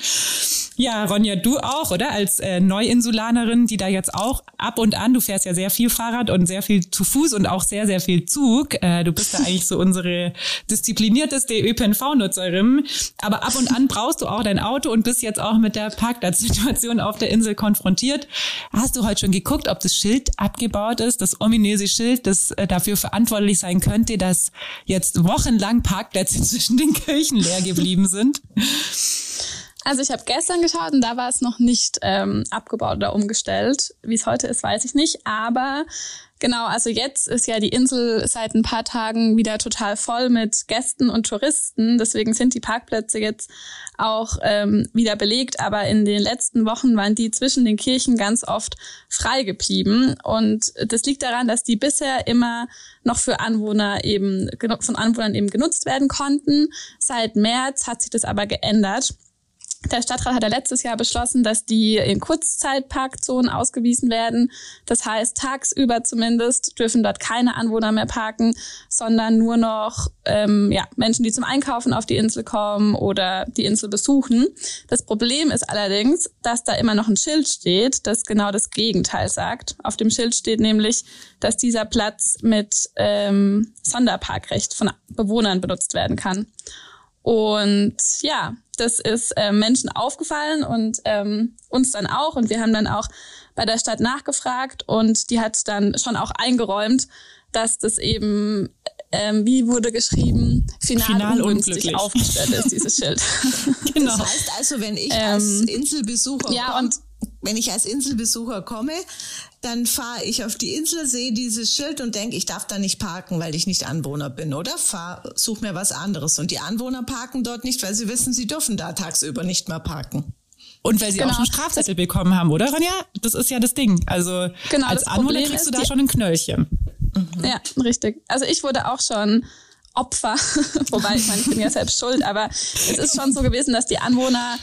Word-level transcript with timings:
Ja, 0.77 1.05
Ronja, 1.05 1.37
du 1.37 1.59
auch, 1.59 1.91
oder? 1.91 2.11
Als 2.11 2.41
äh, 2.41 2.59
Neuinsulanerin, 2.59 3.67
die 3.67 3.77
da 3.77 3.87
jetzt 3.87 4.15
auch 4.15 4.43
ab 4.57 4.79
und 4.79 4.95
an, 4.95 5.12
du 5.12 5.21
fährst 5.21 5.45
ja 5.45 5.53
sehr 5.53 5.69
viel 5.69 5.91
Fahrrad 5.91 6.31
und 6.31 6.47
sehr 6.47 6.62
viel 6.62 6.89
zu 6.89 7.05
Fuß 7.05 7.35
und 7.35 7.47
auch 7.47 7.62
sehr, 7.62 7.87
sehr 7.87 8.00
viel 8.00 8.25
Zug. 8.25 8.60
Zug. 8.61 8.83
Äh, 8.83 9.05
du 9.05 9.12
bist 9.12 9.35
da 9.35 9.38
eigentlich 9.38 9.67
so 9.67 9.79
unsere 9.79 10.33
disziplinierteste 10.71 11.55
ÖPNV-Nutzerin. 11.55 12.87
Aber 13.19 13.43
ab 13.45 13.55
und 13.57 13.75
an 13.75 13.88
brauchst 13.88 14.21
du 14.21 14.26
auch 14.26 14.43
dein 14.43 14.59
Auto 14.59 14.90
und 14.90 15.02
bist 15.02 15.23
jetzt 15.23 15.40
auch 15.40 15.59
mit 15.59 15.76
der 15.76 15.90
Parkplatzsituation 15.90 17.00
auf 17.00 17.19
der 17.19 17.31
Insel 17.31 17.55
konfrontiert. 17.55 18.29
Hast 18.73 18.97
du 18.97 19.05
heute 19.05 19.21
schon 19.21 19.33
geguckt, 19.33 19.69
ob 19.69 19.81
das 19.81 19.95
Schild 19.95 20.31
abgebaut 20.37 21.00
ist, 21.00 21.21
das 21.21 21.40
ominöse 21.40 21.88
Schild, 21.88 22.26
das 22.26 22.50
äh, 22.52 22.67
dafür 22.67 22.97
verantwortlich 22.97 23.59
sein 23.59 23.81
könnte, 23.81 24.19
dass 24.19 24.52
jetzt 24.85 25.25
wochenlang 25.25 25.83
Parkplätze 25.83 26.43
zwischen 26.43 26.76
den 26.76 26.93
Kirchen 26.93 27.38
leer 27.38 27.62
geblieben 27.62 28.07
sind? 28.07 28.43
Also 29.83 30.02
ich 30.02 30.11
habe 30.11 30.23
gestern 30.26 30.61
geschaut 30.61 30.93
und 30.93 31.00
da 31.00 31.17
war 31.17 31.29
es 31.29 31.40
noch 31.40 31.59
nicht 31.59 31.99
ähm, 32.02 32.45
abgebaut 32.50 32.97
oder 32.97 33.14
umgestellt. 33.14 33.95
Wie 34.02 34.14
es 34.14 34.26
heute 34.26 34.47
ist, 34.47 34.62
weiß 34.62 34.85
ich 34.85 34.95
nicht. 34.95 35.26
Aber 35.26 35.87
genau, 36.41 36.67
also 36.67 36.91
jetzt 36.91 37.29
ist 37.29 37.47
ja 37.47 37.61
die 37.61 37.69
Insel 37.69 38.27
seit 38.27 38.55
ein 38.55 38.63
paar 38.63 38.85
Tagen 38.85 39.37
wieder 39.37 39.59
total 39.59 39.97
voll 39.97 40.29
mit 40.29 40.67
Gästen 40.67 41.09
und 41.11 41.29
Touristen. 41.29 41.99
Deswegen 41.99 42.35
sind 42.35 42.55
die 42.55 42.61
Parkplätze 42.61 43.19
jetzt 43.19 43.51
auch 43.97 44.39
ähm, 44.43 44.89
wieder 44.93 45.15
belegt. 45.15 45.61
Aber 45.61 45.87
in 45.87 46.05
den 46.05 46.21
letzten 46.21 46.65
Wochen 46.65 46.97
waren 46.97 47.15
die 47.15 47.31
zwischen 47.31 47.65
den 47.65 47.77
Kirchen 47.77 48.17
ganz 48.17 48.43
oft 48.43 48.75
frei 49.09 49.45
geblieben. 49.45 50.17
Und 50.25 50.73
das 50.85 51.05
liegt 51.05 51.23
daran, 51.23 51.47
dass 51.47 51.63
die 51.63 51.77
bisher 51.77 52.27
immer 52.27 52.67
noch 53.05 53.19
für 53.19 53.41
Anwohner 53.41 54.05
eben 54.05 54.49
von 54.81 54.97
Anwohnern 54.97 55.35
eben 55.35 55.51
genutzt 55.51 55.87
werden 55.87 56.09
konnten. 56.09 56.69
Seit 56.99 57.37
März 57.37 57.87
hat 57.87 58.03
sich 58.03 58.11
das 58.11 58.25
aber 58.25 58.47
geändert. 58.47 59.15
Der 59.87 60.03
Stadtrat 60.03 60.35
hat 60.35 60.43
ja 60.43 60.51
letztes 60.51 60.83
Jahr 60.83 60.97
beschlossen, 60.99 61.43
dass 61.43 61.65
die 61.65 61.97
in 61.97 62.21
Kurzzeitparkzonen 62.21 63.51
ausgewiesen 63.51 64.11
werden. 64.11 64.53
Das 64.85 65.07
heißt, 65.07 65.39
tagsüber 65.39 66.05
zumindest 66.05 66.79
dürfen 66.79 67.03
dort 67.03 67.19
keine 67.19 67.57
Anwohner 67.57 67.91
mehr 67.91 68.05
parken, 68.05 68.55
sondern 68.91 69.39
nur 69.39 69.57
noch 69.57 70.09
ähm, 70.27 70.71
ja, 70.71 70.85
Menschen, 70.97 71.23
die 71.23 71.33
zum 71.33 71.45
Einkaufen 71.45 71.95
auf 71.95 72.05
die 72.05 72.17
Insel 72.17 72.45
kommen 72.45 72.95
oder 72.95 73.47
die 73.47 73.65
Insel 73.65 73.89
besuchen. 73.89 74.49
Das 74.89 75.03
Problem 75.03 75.51
ist 75.51 75.69
allerdings, 75.71 76.31
dass 76.43 76.63
da 76.63 76.75
immer 76.75 76.95
noch 76.95 77.09
ein 77.09 77.17
Schild 77.17 77.49
steht, 77.49 78.07
das 78.07 78.25
genau 78.25 78.53
das 78.53 78.69
Gegenteil 78.69 79.31
sagt. 79.31 79.77
Auf 79.83 79.97
dem 79.97 80.11
Schild 80.11 80.35
steht 80.35 80.61
nämlich, 80.61 81.05
dass 81.41 81.57
dieser 81.57 81.87
Platz 81.87 82.37
mit 82.43 82.91
ähm, 82.97 83.73
Sonderparkrecht 83.83 84.75
von 84.75 84.91
Bewohnern 85.09 85.63
benutzt 85.63 85.95
werden 85.95 86.17
kann. 86.17 86.47
Und 87.23 87.97
ja, 88.23 88.55
das 88.77 88.99
ist 88.99 89.33
äh, 89.37 89.53
Menschen 89.53 89.91
aufgefallen 89.91 90.65
und 90.65 90.99
ähm, 91.05 91.57
uns 91.69 91.93
dann 91.93 92.07
auch. 92.07 92.37
Und 92.37 92.50
wir 92.50 92.61
haben 92.61 92.73
dann 92.73 92.87
auch 92.87 93.09
bei 93.55 93.67
der 93.67 93.79
Stadt 93.79 94.00
nachgefragt 94.00 94.85
und 94.87 95.31
die 95.31 95.41
hat 95.41 95.69
dann 95.69 95.99
schon 95.99 96.17
auch 96.17 96.31
eingeräumt, 96.31 97.09
dass 97.53 97.79
das 97.79 97.99
eben, 97.99 98.71
ähm, 99.12 99.45
wie 99.45 99.67
wurde 99.67 99.93
geschrieben, 99.93 100.67
final, 100.81 101.07
final 101.07 101.43
ungünstig 101.43 101.95
aufgestellt 101.95 102.50
ist, 102.50 102.73
dieses 102.73 102.97
Schild. 102.97 103.21
genau. 103.93 104.17
Das 104.19 104.33
heißt 104.33 104.50
also, 104.57 104.81
wenn 104.81 104.97
ich 104.97 105.12
als 105.12 105.61
ähm, 105.61 105.69
Inselbesucher 105.69 106.53
ja, 106.53 106.79
und 106.79 106.95
wenn 107.43 107.57
ich 107.57 107.73
als 107.73 107.85
Inselbesucher 107.85 108.63
komme, 108.63 108.93
dann 109.63 109.87
fahre 109.87 110.25
ich 110.25 110.45
auf 110.45 110.57
die 110.57 110.75
Insel, 110.75 111.07
sehe 111.07 111.33
dieses 111.33 111.73
Schild 111.73 112.01
und 112.01 112.15
denke, 112.15 112.37
ich 112.37 112.47
darf 112.47 112.67
da 112.67 112.79
nicht 112.79 112.99
parken, 112.99 113.39
weil 113.41 113.55
ich 113.55 113.67
nicht 113.67 113.87
Anwohner 113.87 114.31
bin, 114.31 114.55
oder? 114.55 114.77
Fahr, 114.77 115.23
such 115.35 115.61
mir 115.61 115.75
was 115.75 115.93
anderes. 115.93 116.39
Und 116.39 116.51
die 116.51 116.59
Anwohner 116.59 117.03
parken 117.03 117.45
dort 117.45 117.65
nicht, 117.65 117.83
weil 117.83 117.95
sie 117.95 118.09
wissen, 118.09 118.33
sie 118.33 118.47
dürfen 118.47 118.77
da 118.77 118.93
tagsüber 118.93 119.43
nicht 119.43 119.69
mehr 119.69 119.81
parken. 119.81 120.35
Und 120.83 121.01
weil 121.01 121.13
sie 121.13 121.19
genau. 121.19 121.33
auch 121.33 121.37
schon 121.37 121.47
Strafzettel 121.47 121.95
bekommen 121.95 122.35
haben, 122.35 122.51
oder 122.51 122.71
Ronja? 122.71 122.93
Das 123.21 123.35
ist 123.35 123.51
ja 123.51 123.59
das 123.59 123.75
Ding. 123.75 124.03
Also 124.07 124.49
genau, 124.71 124.87
als 124.87 125.07
Anwohner 125.07 125.43
kriegst 125.43 125.67
du 125.67 125.71
da 125.71 125.85
schon 125.85 126.01
ein 126.01 126.09
Knöllchen. 126.09 126.69
Mhm. 127.15 127.45
Ja, 127.45 127.61
richtig. 127.83 128.23
Also 128.29 128.47
ich 128.47 128.63
wurde 128.63 128.91
auch 128.91 129.01
schon 129.01 129.45
Opfer, 129.95 130.37
wobei 130.91 131.17
ich 131.17 131.27
meine, 131.27 131.41
ich 131.41 131.49
bin 131.49 131.61
ja 131.61 131.69
selbst 131.69 131.99
schuld, 131.99 132.23
aber 132.23 132.49
es 132.51 132.99
ist 132.99 133.17
schon 133.17 133.33
so 133.33 133.43
gewesen, 133.43 133.75
dass 133.75 133.87
die 133.87 133.99
Anwohner 133.99 134.57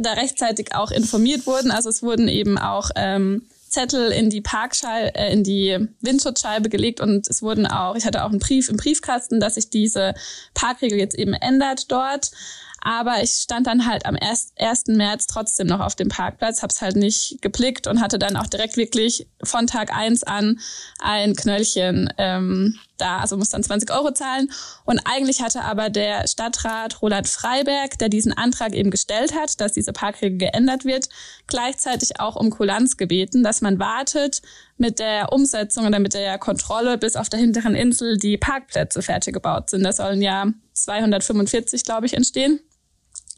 da 0.00 0.12
rechtzeitig 0.12 0.74
auch 0.74 0.90
informiert 0.90 1.46
wurden. 1.46 1.70
Also 1.70 1.88
es 1.88 2.02
wurden 2.02 2.28
eben 2.28 2.58
auch 2.58 2.90
ähm, 2.96 3.42
Zettel 3.68 4.12
in 4.12 4.30
die 4.30 4.40
Parkscheibe, 4.40 5.14
äh, 5.14 5.32
in 5.32 5.42
die 5.42 5.88
Windschutzscheibe 6.00 6.68
gelegt 6.68 7.00
und 7.00 7.28
es 7.28 7.42
wurden 7.42 7.66
auch, 7.66 7.96
ich 7.96 8.06
hatte 8.06 8.24
auch 8.24 8.30
einen 8.30 8.38
Brief 8.38 8.68
im 8.68 8.76
Briefkasten, 8.76 9.40
dass 9.40 9.56
sich 9.56 9.70
diese 9.70 10.14
Parkregel 10.54 10.98
jetzt 10.98 11.18
eben 11.18 11.34
ändert 11.34 11.90
dort. 11.90 12.30
Aber 12.84 13.22
ich 13.22 13.30
stand 13.30 13.66
dann 13.66 13.86
halt 13.86 14.04
am 14.04 14.16
1. 14.16 14.52
März 14.88 15.26
trotzdem 15.26 15.66
noch 15.66 15.80
auf 15.80 15.96
dem 15.96 16.08
Parkplatz, 16.08 16.62
habe 16.62 16.70
es 16.70 16.82
halt 16.82 16.96
nicht 16.96 17.38
geblickt 17.40 17.86
und 17.86 18.00
hatte 18.00 18.18
dann 18.18 18.36
auch 18.36 18.46
direkt 18.46 18.76
wirklich 18.76 19.26
von 19.42 19.66
Tag 19.66 19.90
eins 19.96 20.22
an 20.22 20.60
ein 21.00 21.34
Knöllchen 21.34 22.12
ähm, 22.18 22.78
da, 22.98 23.18
also 23.18 23.36
muss 23.36 23.48
dann 23.48 23.62
20 23.62 23.90
Euro 23.90 24.12
zahlen. 24.12 24.50
Und 24.84 25.00
eigentlich 25.04 25.40
hatte 25.40 25.62
aber 25.62 25.90
der 25.90 26.28
Stadtrat 26.28 27.00
Roland 27.02 27.26
Freiberg, 27.26 27.98
der 27.98 28.08
diesen 28.08 28.32
Antrag 28.32 28.74
eben 28.74 28.90
gestellt 28.90 29.34
hat, 29.34 29.60
dass 29.60 29.72
diese 29.72 29.92
Parkregel 29.92 30.38
geändert 30.38 30.84
wird, 30.84 31.08
gleichzeitig 31.46 32.20
auch 32.20 32.36
um 32.36 32.50
Kulanz 32.50 32.96
gebeten, 32.96 33.42
dass 33.42 33.62
man 33.62 33.78
wartet 33.78 34.42
mit 34.76 34.98
der 34.98 35.32
Umsetzung 35.32 35.86
oder 35.86 35.98
mit 35.98 36.14
der 36.14 36.38
Kontrolle, 36.38 36.98
bis 36.98 37.16
auf 37.16 37.28
der 37.30 37.40
hinteren 37.40 37.74
Insel 37.74 38.18
die 38.18 38.36
Parkplätze 38.36 39.02
fertig 39.02 39.34
gebaut 39.34 39.70
sind. 39.70 39.84
Da 39.84 39.92
sollen 39.92 40.22
ja 40.22 40.46
245, 40.74 41.84
glaube 41.84 42.06
ich, 42.06 42.14
entstehen 42.14 42.60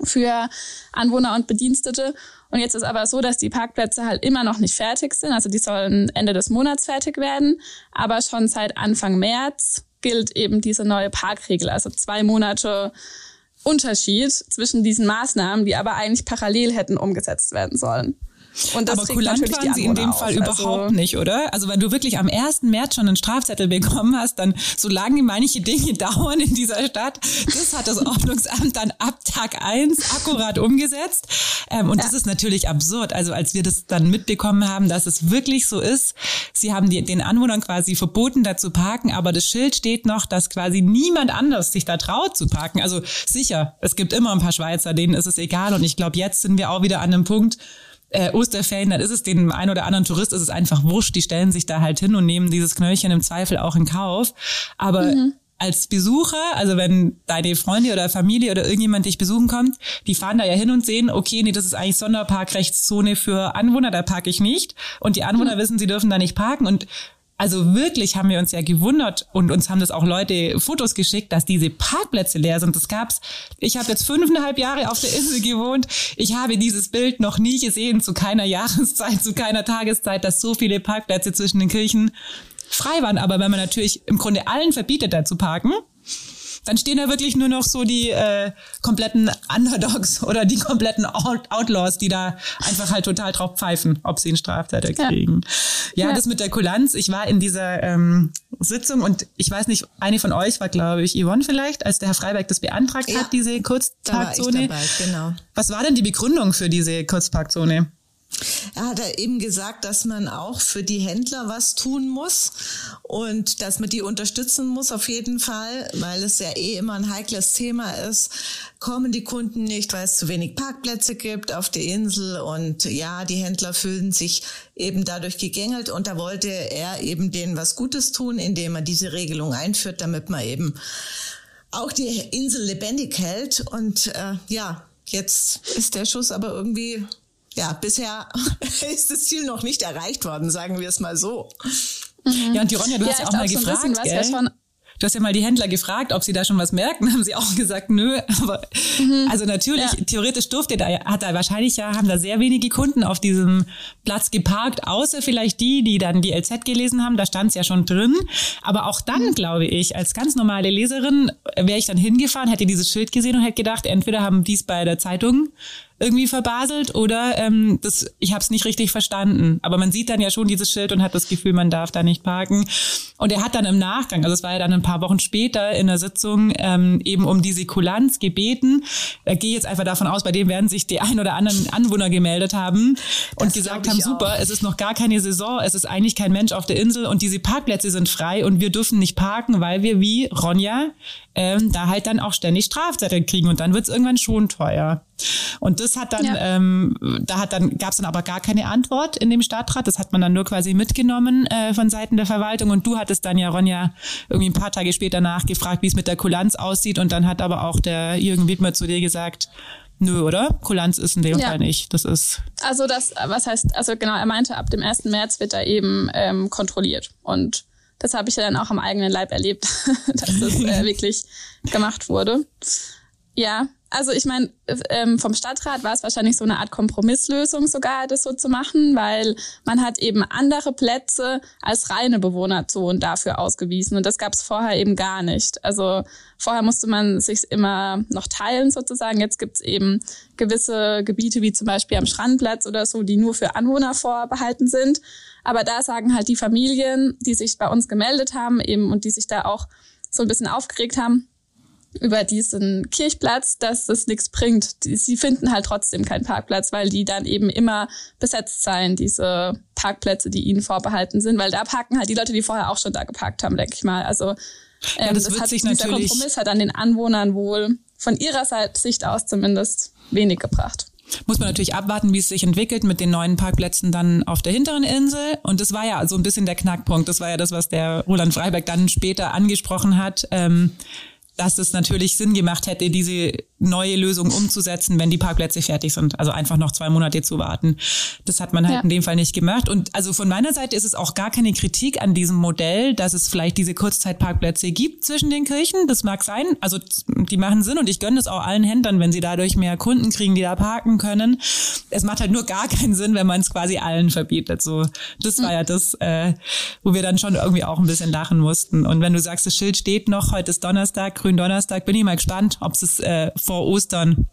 für 0.03 0.49
Anwohner 0.93 1.35
und 1.35 1.47
Bedienstete. 1.47 2.15
Und 2.51 2.61
jetzt 2.61 2.75
ist 2.75 2.85
aber 2.85 3.07
so, 3.07 3.21
dass 3.21 3.37
die 3.37 3.51
Parkplätze 3.51 4.07
halt 4.07 4.25
immer 4.25 4.45
noch 4.45 4.59
nicht 4.59 4.75
fertig 4.75 5.15
sind. 5.15 5.33
Also 5.33 5.49
die 5.49 5.59
sollen 5.59 6.11
Ende 6.15 6.33
des 6.33 6.51
Monats 6.51 6.85
fertig 6.85 7.17
werden. 7.17 7.61
Aber 7.93 8.21
schon 8.23 8.49
seit 8.49 8.77
Anfang 8.77 9.19
März 9.19 9.85
gilt 10.01 10.37
eben 10.37 10.61
diese 10.61 10.85
neue 10.85 11.11
Parkregel. 11.11 11.69
Also 11.69 11.91
zwei 11.91 12.23
Monate 12.23 12.93
Unterschied 13.65 14.31
zwischen 14.31 14.85
diesen 14.85 15.07
Maßnahmen, 15.07 15.65
die 15.65 15.75
aber 15.75 15.95
eigentlich 15.95 16.25
parallel 16.25 16.73
hätten 16.73 16.97
umgesetzt 16.97 17.53
werden 17.53 17.77
sollen. 17.77 18.15
Und 18.75 18.89
das 18.89 18.99
Aber 18.99 19.15
kulant 19.15 19.41
waren 19.53 19.75
sie 19.75 19.85
in 19.85 19.95
dem 19.95 20.13
Fall 20.13 20.31
auf. 20.31 20.37
überhaupt 20.37 20.83
also 20.83 20.95
nicht, 20.95 21.17
oder? 21.17 21.53
Also 21.53 21.69
wenn 21.69 21.81
du 21.81 21.91
wirklich 21.91 22.19
am 22.19 22.29
1. 22.29 22.63
März 22.63 22.95
schon 22.95 23.07
einen 23.07 23.17
Strafzettel 23.17 23.69
bekommen 23.69 24.17
hast, 24.17 24.39
dann 24.39 24.55
solange 24.77 25.23
manche 25.23 25.61
Dinge 25.61 25.93
dauern 25.99 26.41
in 26.41 26.55
dieser 26.55 26.85
Stadt, 26.87 27.21
das 27.47 27.77
hat 27.77 27.87
das 27.87 28.05
Ordnungsamt 28.05 28.77
dann 28.77 28.93
ab 28.99 29.19
Tag 29.25 29.63
1 29.63 29.99
akkurat 30.17 30.59
umgesetzt. 30.59 31.29
Ähm, 31.71 31.91
und 31.91 31.99
ja. 31.99 32.05
das 32.05 32.13
ist 32.13 32.27
natürlich 32.27 32.69
absurd. 32.69 33.13
Also 33.13 33.33
als 33.33 33.55
wir 33.55 33.63
das 33.63 33.87
dann 33.87 34.11
mitbekommen 34.11 34.69
haben, 34.69 34.89
dass 34.89 35.07
es 35.07 35.31
wirklich 35.31 35.67
so 35.67 35.81
ist, 35.81 36.15
sie 36.53 36.73
haben 36.73 36.89
die, 36.89 37.03
den 37.03 37.21
Anwohnern 37.21 37.61
quasi 37.61 37.95
verboten, 37.95 38.43
da 38.43 38.57
zu 38.57 38.71
parken, 38.71 39.13
aber 39.13 39.33
das 39.33 39.45
Schild 39.45 39.75
steht 39.75 40.07
noch, 40.07 40.27
dass 40.27 40.51
quasi 40.51 40.81
niemand 40.81 41.31
anders 41.31 41.73
sich 41.73 41.85
da 41.85 41.97
traut 41.97 42.37
zu 42.37 42.47
parken. 42.47 42.81
Also 42.81 43.03
sicher, 43.27 43.77
es 43.81 43.97
gibt 43.97 44.13
immer 44.13 44.33
ein 44.33 44.41
paar 44.41 44.53
Schweizer, 44.53 44.95
denen 44.95 45.15
ist 45.15 45.27
es 45.27 45.39
egal. 45.39 45.75
Und 45.75 45.83
ich 45.83 45.97
glaube, 45.97 46.17
jetzt 46.17 46.43
sind 46.43 46.59
wir 46.59 46.71
auch 46.71 46.83
wieder 46.83 47.01
an 47.01 47.13
einem 47.13 47.25
Punkt, 47.25 47.59
äh, 48.17 48.31
Osterferien, 48.33 48.91
dann 48.91 49.01
ist 49.01 49.11
es 49.11 49.23
dem 49.23 49.53
einen 49.53 49.71
oder 49.71 49.85
anderen 49.85 50.05
Tourist 50.05 50.33
ist 50.33 50.41
es 50.41 50.49
einfach 50.49 50.83
wurscht. 50.85 51.15
Die 51.15 51.23
stellen 51.23 51.53
sich 51.53 51.67
da 51.67 51.81
halt 51.81 52.01
hin 52.01 52.15
und 52.15 52.25
nehmen 52.25 52.51
dieses 52.51 52.75
Knöllchen 52.75 53.13
im 53.13 53.21
Zweifel 53.21 53.59
auch 53.59 53.77
in 53.77 53.85
Kauf. 53.85 54.33
Aber 54.79 55.03
mhm. 55.03 55.35
als 55.59 55.87
Besucher, 55.87 56.43
also 56.55 56.77
wenn 56.77 57.21
deine 57.27 57.55
Freunde 57.57 57.93
oder 57.93 58.09
Familie 58.09 58.53
oder 58.53 58.65
irgendjemand 58.65 59.05
dich 59.05 59.19
besuchen 59.19 59.49
kommt, 59.49 59.77
die 60.07 60.15
fahren 60.15 60.39
da 60.39 60.47
ja 60.47 60.55
hin 60.55 60.71
und 60.71 60.85
sehen, 60.85 61.11
okay, 61.11 61.43
nee, 61.43 61.53
das 61.53 61.67
ist 61.67 61.75
eigentlich 61.75 61.99
Sonderparkrechtszone 61.99 63.17
für 63.17 63.55
Anwohner, 63.55 63.91
da 63.91 64.03
parke 64.03 64.31
ich 64.31 64.41
nicht. 64.41 64.75
Und 65.01 65.17
die 65.17 65.25
Anwohner 65.25 65.57
mhm. 65.57 65.61
wissen, 65.61 65.79
sie 65.79 65.87
dürfen 65.87 66.09
da 66.09 66.17
nicht 66.17 66.35
parken. 66.35 66.67
Und 66.67 66.87
also 67.39 67.75
wirklich 67.75 68.17
haben 68.17 68.31
wir 68.31 68.39
uns 68.39 68.53
ja 68.53 68.63
gewundert 68.63 69.29
und 69.33 69.51
uns 69.51 69.69
haben 69.69 69.81
das 69.81 69.91
auch 69.91 70.05
Leute 70.05 70.59
Fotos 70.59 70.95
geschickt, 70.95 71.33
dass 71.33 71.45
diese 71.45 71.69
Parkplätze 71.69 72.39
leer 72.39 72.61
sind. 72.61 72.75
Das 72.75 72.89
gab's. 72.89 73.21
Ich 73.59 73.77
habe 73.77 73.91
jetzt 73.91 74.07
fünfeinhalb 74.07 74.59
Jahre 74.59 74.91
auf 74.91 75.01
der 75.01 75.15
Insel 75.15 75.43
gewohnt. 75.43 75.87
Ich 76.17 76.35
habe 76.35 76.57
dieses 76.57 76.89
Bild 76.89 77.21
noch 77.21 77.39
nie 77.39 77.59
gesehen, 77.59 78.01
zu 78.01 78.15
keiner 78.15 78.45
Jahreszeit, 78.45 79.23
zu 79.23 79.35
keiner 79.35 79.65
Tageszeit, 79.65 80.25
dass 80.25 80.41
so 80.41 80.55
viele 80.55 80.81
Parkplätze 80.81 81.33
zwischen 81.33 81.59
den 81.59 81.69
Kirchen 81.69 82.11
frei 82.69 83.03
waren. 83.03 83.19
Aber 83.19 83.39
wenn 83.39 83.51
man 83.51 83.61
natürlich 83.61 84.07
im 84.07 84.17
Grunde 84.17 84.47
allen 84.47 84.73
verbietet, 84.73 85.13
da 85.13 85.25
zu 85.25 85.37
parken, 85.37 85.73
dann 86.67 86.77
stehen 86.77 86.99
da 86.99 87.09
wirklich 87.09 87.37
nur 87.37 87.49
noch 87.49 87.63
so 87.63 87.85
die 87.85 88.11
äh, 88.11 88.53
kompletten 88.83 89.31
Underdogs 89.55 90.23
oder 90.23 90.45
die 90.45 90.59
kompletten 90.59 91.07
Out 91.07 91.51
Outlaws, 91.51 91.99
die 91.99 92.09
da 92.09 92.37
einfach 92.65 92.91
halt 92.91 93.05
total 93.05 93.33
drauf 93.33 93.57
pfeifen, 93.57 93.99
ob 94.03 94.19
sie 94.19 94.29
einen 94.31 94.37
Straftäter 94.37 94.93
kriegen. 94.93 95.41
Ja, 95.95 96.09
ja, 96.09 96.15
das 96.15 96.27
mit 96.27 96.41
der 96.41 96.51
Kulanz. 96.51 96.95
Ich 96.95 97.11
war 97.11 97.27
in 97.27 97.41
dieser 97.41 97.83
ähm, 97.83 98.33
Sitzung 98.59 99.03
und 99.03 99.27
ich 99.37 99.51
weiß 99.51 99.69
nicht, 99.69 99.87
eine 100.01 100.19
von 100.19 100.33
euch 100.33 100.61
war, 100.61 100.69
glaube 100.69 101.03
ich, 101.03 101.15
Yvonne 101.15 101.45
vielleicht, 101.45 101.87
als 101.87 101.99
der 101.99 102.09
Herr 102.09 102.15
Freiberg 102.15 102.49
das 102.49 102.61
beantragt 102.61 103.11
ja, 103.11 103.21
hat, 103.21 103.33
diese 103.33 103.63
Kurzparkzone. 103.63 104.69
genau. 104.99 105.35
Was 105.55 105.71
war 105.71 105.83
denn 105.83 105.95
die 105.95 106.03
Begründung 106.03 106.53
für 106.53 106.69
diese 106.69 107.05
Kurzparkzone? 107.05 107.91
Er 108.75 108.89
hat 108.89 109.19
eben 109.19 109.39
gesagt, 109.39 109.85
dass 109.85 110.05
man 110.05 110.29
auch 110.29 110.61
für 110.61 110.83
die 110.83 110.99
Händler 110.99 111.49
was 111.49 111.75
tun 111.75 112.09
muss 112.09 112.53
und 113.03 113.63
dass 113.63 113.79
man 113.79 113.89
die 113.89 114.03
unterstützen 114.03 114.67
muss 114.67 114.93
auf 114.93 115.09
jeden 115.09 115.41
Fall, 115.41 115.89
weil 115.95 116.23
es 116.23 116.39
ja 116.39 116.51
eh 116.57 116.77
immer 116.77 116.95
ein 116.95 117.13
heikles 117.13 117.55
Thema 117.55 117.93
ist. 117.93 118.31
Kommen 118.79 119.13
die 119.13 119.25
Kunden 119.25 119.65
nicht, 119.65 119.93
weil 119.93 120.05
es 120.05 120.17
zu 120.17 120.29
wenig 120.29 120.55
Parkplätze 120.55 121.15
gibt 121.15 121.53
auf 121.53 121.71
der 121.71 121.83
Insel 121.83 122.41
und 122.41 122.85
ja, 122.85 123.25
die 123.25 123.37
Händler 123.37 123.73
fühlen 123.73 124.13
sich 124.13 124.43
eben 124.75 125.05
dadurch 125.05 125.39
gegängelt 125.39 125.89
und 125.89 126.07
da 126.07 126.19
wollte 126.19 126.49
er 126.49 127.01
eben 127.01 127.31
denen 127.31 127.57
was 127.57 127.77
Gutes 127.77 128.13
tun, 128.13 128.39
indem 128.39 128.77
er 128.77 128.83
diese 128.83 129.13
Regelung 129.13 129.55
einführt, 129.55 130.01
damit 130.01 130.29
man 130.29 130.45
eben 130.45 130.75
auch 131.71 131.93
die 131.93 132.19
Insel 132.19 132.65
lebendig 132.65 133.19
hält 133.19 133.65
und 133.71 134.09
äh, 134.09 134.35
ja, 134.49 134.87
Jetzt 135.09 135.69
ist 135.77 135.95
der 135.95 136.05
Schuss 136.05 136.33
aber 136.33 136.49
irgendwie, 136.49 137.07
ja, 137.57 137.73
bisher 137.73 138.29
ist 138.93 139.11
das 139.11 139.25
Ziel 139.25 139.45
noch 139.45 139.63
nicht 139.63 139.83
erreicht 139.83 140.25
worden, 140.25 140.51
sagen 140.51 140.79
wir 140.79 140.89
es 140.89 141.01
mal 141.01 141.17
so. 141.17 141.49
Mhm. 142.25 142.55
Ja, 142.55 142.63
und 142.63 142.71
die 142.71 142.75
Ronja, 142.75 142.99
du 142.99 143.05
ja, 143.05 143.11
hast 143.11 143.21
ja 143.21 143.27
auch 143.27 143.33
mal 143.33 143.49
gefragt, 143.49 143.83
so 143.83 144.03
gell? 144.03 144.31
Ja 144.31 144.51
Du 144.99 145.05
hast 145.05 145.15
ja 145.15 145.21
mal 145.21 145.33
die 145.33 145.45
Händler 145.45 145.69
gefragt, 145.69 146.13
ob 146.13 146.25
sie 146.25 146.33
da 146.33 146.45
schon 146.45 146.57
was 146.57 146.73
merken, 146.73 147.13
haben 147.13 147.23
sie 147.23 147.35
auch 147.35 147.55
gesagt, 147.55 147.91
nö. 147.91 148.19
Aber 148.43 148.63
mhm. 148.99 149.29
also 149.31 149.45
natürlich, 149.45 149.93
ja. 149.93 150.05
theoretisch 150.07 150.49
durfte 150.49 150.77
da, 150.77 150.87
hat 151.05 151.23
da 151.23 151.35
wahrscheinlich 151.35 151.77
ja, 151.77 151.95
haben 151.95 152.09
da 152.09 152.19
sehr 152.19 152.41
wenige 152.41 152.69
Kunden 152.69 153.05
auf 153.05 153.21
diesem 153.21 153.67
Platz 154.05 154.31
geparkt, 154.31 154.87
außer 154.87 155.23
vielleicht 155.23 155.61
die, 155.61 155.83
die 155.83 155.99
dann 155.99 156.23
die 156.23 156.33
LZ 156.33 156.65
gelesen 156.65 157.05
haben, 157.05 157.17
da 157.17 157.27
stand 157.27 157.51
es 157.51 157.55
ja 157.55 157.65
schon 157.65 157.85
drin. 157.85 158.15
Aber 158.63 158.87
auch 158.87 159.01
dann, 159.01 159.23
mhm. 159.23 159.35
glaube 159.35 159.67
ich, 159.67 159.97
als 159.97 160.15
ganz 160.15 160.35
normale 160.35 160.71
Leserin 160.71 161.31
wäre 161.57 161.79
ich 161.79 161.87
dann 161.87 161.99
hingefahren, 161.99 162.49
hätte 162.49 162.67
dieses 162.67 162.89
Schild 162.89 163.13
gesehen 163.13 163.37
und 163.37 163.43
hätte 163.43 163.55
gedacht, 163.55 163.87
entweder 163.87 164.23
haben 164.23 164.45
die 164.45 164.55
es 164.55 164.63
bei 164.63 164.85
der 164.85 164.99
Zeitung 164.99 165.49
irgendwie 165.99 166.27
verbaselt 166.27 166.95
oder 166.95 167.39
ähm, 167.39 167.79
das, 167.81 168.15
ich 168.19 168.33
habe 168.33 168.43
es 168.43 168.51
nicht 168.51 168.65
richtig 168.65 168.91
verstanden. 168.91 169.59
Aber 169.63 169.79
man 169.79 169.93
sieht 169.93 170.11
dann 170.11 170.21
ja 170.21 170.31
schon 170.31 170.47
dieses 170.47 170.71
Schild 170.71 170.93
und 170.93 171.03
hat 171.03 171.15
das 171.15 171.29
Gefühl, 171.29 171.55
man 171.55 171.71
darf 171.71 171.91
da 171.91 172.03
nicht 172.03 172.23
parken. 172.23 172.67
Und 173.17 173.33
er 173.33 173.43
hat 173.43 173.55
dann 173.55 173.65
im 173.65 173.79
Nachgang, 173.79 174.23
also 174.25 174.35
es 174.35 174.43
war 174.43 174.53
ja 174.53 174.59
dann 174.59 174.75
ein 174.75 174.83
paar 174.83 175.01
Wochen 175.01 175.19
später 175.19 175.73
in 175.73 175.87
der 175.87 175.97
Sitzung, 175.97 176.53
ähm, 176.59 177.01
eben 177.05 177.25
um 177.25 177.41
diese 177.41 177.65
Kulanz 177.65 178.19
gebeten. 178.19 178.85
Da 179.25 179.35
gehe 179.35 179.55
jetzt 179.55 179.65
einfach 179.65 179.85
davon 179.85 180.07
aus, 180.07 180.23
bei 180.23 180.33
dem 180.33 180.49
werden 180.49 180.69
sich 180.69 180.87
die 180.87 181.01
ein 181.01 181.19
oder 181.19 181.33
anderen 181.33 181.69
Anwohner 181.73 182.11
gemeldet 182.11 182.53
haben 182.53 182.97
und 183.37 183.47
das 183.47 183.55
gesagt 183.55 183.89
haben, 183.89 184.01
super, 184.01 184.35
auch. 184.35 184.39
es 184.39 184.51
ist 184.51 184.63
noch 184.63 184.77
gar 184.77 184.93
keine 184.93 185.19
Saison, 185.21 185.61
es 185.65 185.75
ist 185.75 185.87
eigentlich 185.87 186.15
kein 186.15 186.31
Mensch 186.31 186.53
auf 186.53 186.67
der 186.67 186.79
Insel 186.79 187.07
und 187.07 187.23
diese 187.23 187.39
Parkplätze 187.39 187.91
sind 187.91 188.09
frei 188.09 188.45
und 188.45 188.61
wir 188.61 188.71
dürfen 188.71 188.99
nicht 188.99 189.17
parken, 189.17 189.61
weil 189.61 189.83
wir 189.83 190.01
wie 190.01 190.27
Ronja 190.27 190.91
ähm, 191.37 191.71
da 191.71 191.87
halt 191.87 192.07
dann 192.07 192.19
auch 192.19 192.33
ständig 192.33 192.65
Strafzettel 192.65 193.23
kriegen 193.25 193.49
und 193.49 193.61
dann 193.61 193.75
wird's 193.75 193.91
irgendwann 193.91 194.17
schon 194.17 194.49
teuer. 194.49 195.03
Und 195.61 195.81
das 195.81 195.97
hat 195.97 196.13
dann, 196.15 196.25
ja. 196.25 196.35
ähm, 196.39 196.97
da 197.23 197.39
hat 197.39 197.53
dann, 197.53 197.77
gab's 197.77 197.99
dann 197.99 198.07
aber 198.07 198.23
gar 198.23 198.41
keine 198.41 198.67
Antwort 198.67 199.17
in 199.17 199.31
dem 199.31 199.43
Stadtrat. 199.43 199.87
Das 199.87 199.99
hat 199.99 200.13
man 200.13 200.23
dann 200.23 200.33
nur 200.33 200.45
quasi 200.45 200.75
mitgenommen 200.75 201.47
äh, 201.47 201.75
von 201.75 201.91
Seiten 201.91 202.17
der 202.17 202.27
Verwaltung. 202.27 202.71
Und 202.71 202.87
du 202.87 202.97
hattest 202.97 203.25
dann 203.25 203.39
ja, 203.39 203.51
Ronja, 203.51 203.93
irgendwie 204.29 204.51
ein 204.51 204.55
paar 204.55 204.73
Tage 204.73 204.93
später 204.93 205.21
nachgefragt, 205.21 205.83
wie 205.83 205.87
es 205.87 205.95
mit 205.95 206.07
der 206.07 206.17
Kulanz 206.17 206.55
aussieht. 206.55 206.99
Und 206.99 207.13
dann 207.13 207.27
hat 207.27 207.43
aber 207.43 207.65
auch 207.65 207.81
der 207.81 208.17
Jürgen 208.17 208.49
Wittmer 208.49 208.73
zu 208.73 208.87
dir 208.87 209.01
gesagt, 209.01 209.49
Nö, 209.99 210.21
oder? 210.21 210.59
Kulanz 210.63 210.99
ist 210.99 211.17
in 211.17 211.23
dem 211.23 211.39
ja. 211.39 211.49
Fall 211.49 211.59
nicht. 211.59 211.95
Das 211.95 212.05
ist. 212.05 212.43
Also 212.63 212.87
das, 212.87 213.15
was 213.27 213.47
heißt, 213.47 213.75
also 213.75 213.97
genau, 213.97 214.15
er 214.15 214.27
meinte, 214.27 214.55
ab 214.55 214.69
dem 214.69 214.83
1. 214.83 215.05
März 215.05 215.41
wird 215.41 215.55
er 215.55 215.67
eben 215.67 216.11
ähm, 216.13 216.51
kontrolliert. 216.51 217.13
Und 217.23 217.65
das 217.99 218.15
habe 218.15 218.29
ich 218.29 218.37
ja 218.37 218.43
dann 218.43 218.57
auch 218.57 218.71
am 218.71 218.79
eigenen 218.79 219.11
Leib 219.11 219.33
erlebt, 219.33 219.65
dass 220.07 220.41
das 220.41 220.61
äh, 220.61 220.85
wirklich 220.85 221.25
gemacht 221.71 222.09
wurde. 222.09 222.47
Ja, 223.35 223.69
also 223.91 224.11
ich 224.11 224.25
meine, 224.25 224.51
ähm, 224.89 225.19
vom 225.19 225.33
Stadtrat 225.33 225.85
war 225.85 225.93
es 225.93 226.03
wahrscheinlich 226.03 226.37
so 226.37 226.45
eine 226.45 226.59
Art 226.59 226.71
Kompromisslösung 226.71 227.69
sogar, 227.69 228.07
das 228.09 228.25
so 228.25 228.33
zu 228.33 228.49
machen, 228.49 228.97
weil 228.97 229.37
man 229.65 229.81
hat 229.81 229.99
eben 229.99 230.25
andere 230.25 230.73
Plätze 230.73 231.41
als 231.63 231.89
reine 231.91 232.19
Bewohnerzonen 232.19 232.99
dafür 232.99 233.39
ausgewiesen 233.39 233.97
und 233.97 234.05
das 234.05 234.19
gab 234.19 234.33
es 234.33 234.43
vorher 234.43 234.77
eben 234.77 234.97
gar 234.97 235.23
nicht. 235.23 235.65
Also 235.65 236.03
vorher 236.37 236.63
musste 236.63 236.89
man 236.89 237.21
sich 237.21 237.45
immer 237.51 238.05
noch 238.09 238.27
teilen 238.27 238.73
sozusagen. 238.73 239.21
Jetzt 239.21 239.39
gibt 239.39 239.57
es 239.57 239.61
eben 239.61 240.01
gewisse 240.37 241.05
Gebiete 241.05 241.41
wie 241.41 241.53
zum 241.53 241.67
Beispiel 241.67 241.99
am 241.99 242.07
Strandplatz 242.07 242.67
oder 242.67 242.87
so, 242.87 243.05
die 243.05 243.17
nur 243.17 243.35
für 243.35 243.55
Anwohner 243.55 243.95
vorbehalten 243.95 244.67
sind. 244.67 245.01
Aber 245.47 245.63
da 245.63 245.81
sagen 245.81 246.13
halt 246.13 246.27
die 246.27 246.35
Familien, 246.35 247.17
die 247.21 247.35
sich 247.35 247.57
bei 247.57 247.69
uns 247.69 247.87
gemeldet 247.87 248.35
haben 248.35 248.61
eben 248.61 248.91
und 248.91 249.05
die 249.05 249.11
sich 249.11 249.29
da 249.29 249.45
auch 249.45 249.69
so 250.11 250.23
ein 250.23 250.29
bisschen 250.29 250.49
aufgeregt 250.49 250.97
haben, 250.97 251.29
über 252.01 252.25
diesen 252.25 252.91
Kirchplatz, 252.91 253.57
dass 253.57 253.87
das 253.87 254.09
nichts 254.09 254.29
bringt. 254.29 254.77
Sie 254.83 255.17
finden 255.17 255.53
halt 255.53 255.65
trotzdem 255.65 256.05
keinen 256.05 256.25
Parkplatz, 256.25 256.73
weil 256.73 256.89
die 256.89 257.05
dann 257.05 257.27
eben 257.27 257.49
immer 257.49 257.87
besetzt 258.19 258.65
seien, 258.65 258.97
diese 258.97 259.61
Parkplätze, 259.77 260.31
die 260.31 260.43
ihnen 260.43 260.63
vorbehalten 260.63 261.21
sind, 261.21 261.39
weil 261.39 261.53
da 261.53 261.63
parken 261.63 261.97
halt 261.99 262.09
die 262.09 262.15
Leute, 262.15 262.33
die 262.33 262.43
vorher 262.43 262.69
auch 262.69 262.79
schon 262.79 262.93
da 262.93 263.05
geparkt 263.05 263.45
haben, 263.45 263.57
denke 263.57 263.75
ich 263.77 263.85
mal. 263.85 264.03
Also 264.03 264.31
ähm, 264.31 264.37
ja, 264.99 265.13
das, 265.13 265.25
das 265.25 265.41
hat 265.41 265.49
sich 265.49 265.63
dieser 265.63 265.89
Kompromiss 265.89 266.37
hat 266.37 266.49
an 266.49 266.59
den 266.59 266.75
Anwohnern 266.75 267.35
wohl 267.35 267.79
von 267.97 268.17
ihrer 268.17 268.45
Sicht 268.75 269.07
aus 269.07 269.27
zumindest 269.27 269.93
wenig 270.11 270.41
gebracht. 270.41 270.89
Muss 271.27 271.39
man 271.39 271.49
natürlich 271.49 271.75
abwarten, 271.75 272.13
wie 272.13 272.19
es 272.19 272.29
sich 272.29 272.43
entwickelt 272.43 272.85
mit 272.85 273.01
den 273.01 273.11
neuen 273.11 273.37
Parkplätzen 273.37 273.93
dann 273.93 274.23
auf 274.25 274.43
der 274.43 274.53
hinteren 274.53 274.83
Insel. 274.83 275.39
Und 275.43 275.61
das 275.61 275.73
war 275.73 275.87
ja 275.87 276.07
so 276.07 276.17
ein 276.17 276.23
bisschen 276.23 276.47
der 276.47 276.55
Knackpunkt. 276.55 277.09
Das 277.09 277.21
war 277.21 277.31
ja 277.31 277.37
das, 277.37 277.53
was 277.53 277.69
der 277.69 278.05
Roland 278.07 278.35
Freiberg 278.35 278.67
dann 278.67 278.89
später 278.89 279.33
angesprochen 279.35 279.97
hat. 279.97 280.27
Ähm, 280.31 280.73
dass 281.37 281.59
es 281.59 281.73
natürlich 281.73 282.17
Sinn 282.17 282.35
gemacht 282.35 282.67
hätte, 282.67 282.91
diese 282.91 283.33
neue 283.59 283.97
Lösung 283.97 284.31
umzusetzen, 284.31 284.99
wenn 284.99 285.11
die 285.11 285.19
Parkplätze 285.19 285.63
fertig 285.63 285.95
sind. 285.95 286.19
Also 286.19 286.31
einfach 286.31 286.57
noch 286.57 286.73
zwei 286.73 286.91
Monate 286.91 287.23
zu 287.23 287.39
warten. 287.39 287.77
Das 288.27 288.41
hat 288.41 288.53
man 288.53 288.67
halt 288.67 288.77
ja. 288.77 288.81
in 288.83 288.89
dem 288.91 289.03
Fall 289.03 289.17
nicht 289.17 289.35
gemacht. 289.35 289.69
Und 289.69 289.95
also 289.95 290.13
von 290.13 290.29
meiner 290.29 290.53
Seite 290.53 290.77
ist 290.77 290.85
es 290.85 290.95
auch 290.95 291.15
gar 291.15 291.31
keine 291.31 291.53
Kritik 291.53 292.03
an 292.03 292.13
diesem 292.13 292.37
Modell, 292.37 292.95
dass 292.95 293.15
es 293.15 293.29
vielleicht 293.29 293.57
diese 293.57 293.73
Kurzzeitparkplätze 293.73 294.73
gibt 294.73 295.05
zwischen 295.05 295.31
den 295.31 295.45
Kirchen. 295.45 295.87
Das 295.89 296.05
mag 296.05 296.23
sein. 296.23 296.45
Also 296.61 296.79
die 297.07 297.37
machen 297.39 297.63
Sinn 297.63 297.79
und 297.79 297.89
ich 297.89 297.99
gönne 297.99 298.21
es 298.21 298.27
auch 298.27 298.47
allen 298.47 298.65
Händlern, 298.65 299.01
wenn 299.01 299.13
sie 299.13 299.21
dadurch 299.21 299.57
mehr 299.57 299.77
Kunden 299.79 300.11
kriegen, 300.11 300.35
die 300.35 300.43
da 300.43 300.55
parken 300.55 300.99
können. 300.99 301.41
Es 301.91 302.03
macht 302.03 302.21
halt 302.21 302.33
nur 302.33 302.45
gar 302.45 302.69
keinen 302.69 302.95
Sinn, 302.95 303.15
wenn 303.15 303.27
man 303.27 303.41
es 303.41 303.49
quasi 303.49 303.79
allen 303.79 304.11
verbietet. 304.11 304.61
So, 304.61 304.87
das 305.21 305.43
war 305.43 305.53
ja 305.53 305.65
das, 305.65 305.95
äh, 305.95 306.35
wo 306.83 306.93
wir 306.93 307.03
dann 307.03 307.19
schon 307.19 307.37
irgendwie 307.37 307.65
auch 307.65 307.79
ein 307.79 307.87
bisschen 307.87 308.11
lachen 308.11 308.39
mussten. 308.39 308.85
Und 308.85 309.01
wenn 309.01 309.15
du 309.15 309.21
sagst, 309.21 309.47
das 309.47 309.57
Schild 309.57 309.79
steht 309.79 310.09
noch, 310.09 310.33
heute 310.33 310.51
ist 310.51 310.63
Donnerstag, 310.63 311.15
Gründonnerstag, 311.27 311.85
bin 311.85 311.97
ich 311.97 312.05
mal 312.05 312.15
gespannt, 312.15 312.57
ob 312.61 312.75
es 312.75 313.01
äh, 313.01 313.33
vor 313.35 313.67
Ostern 313.67 314.29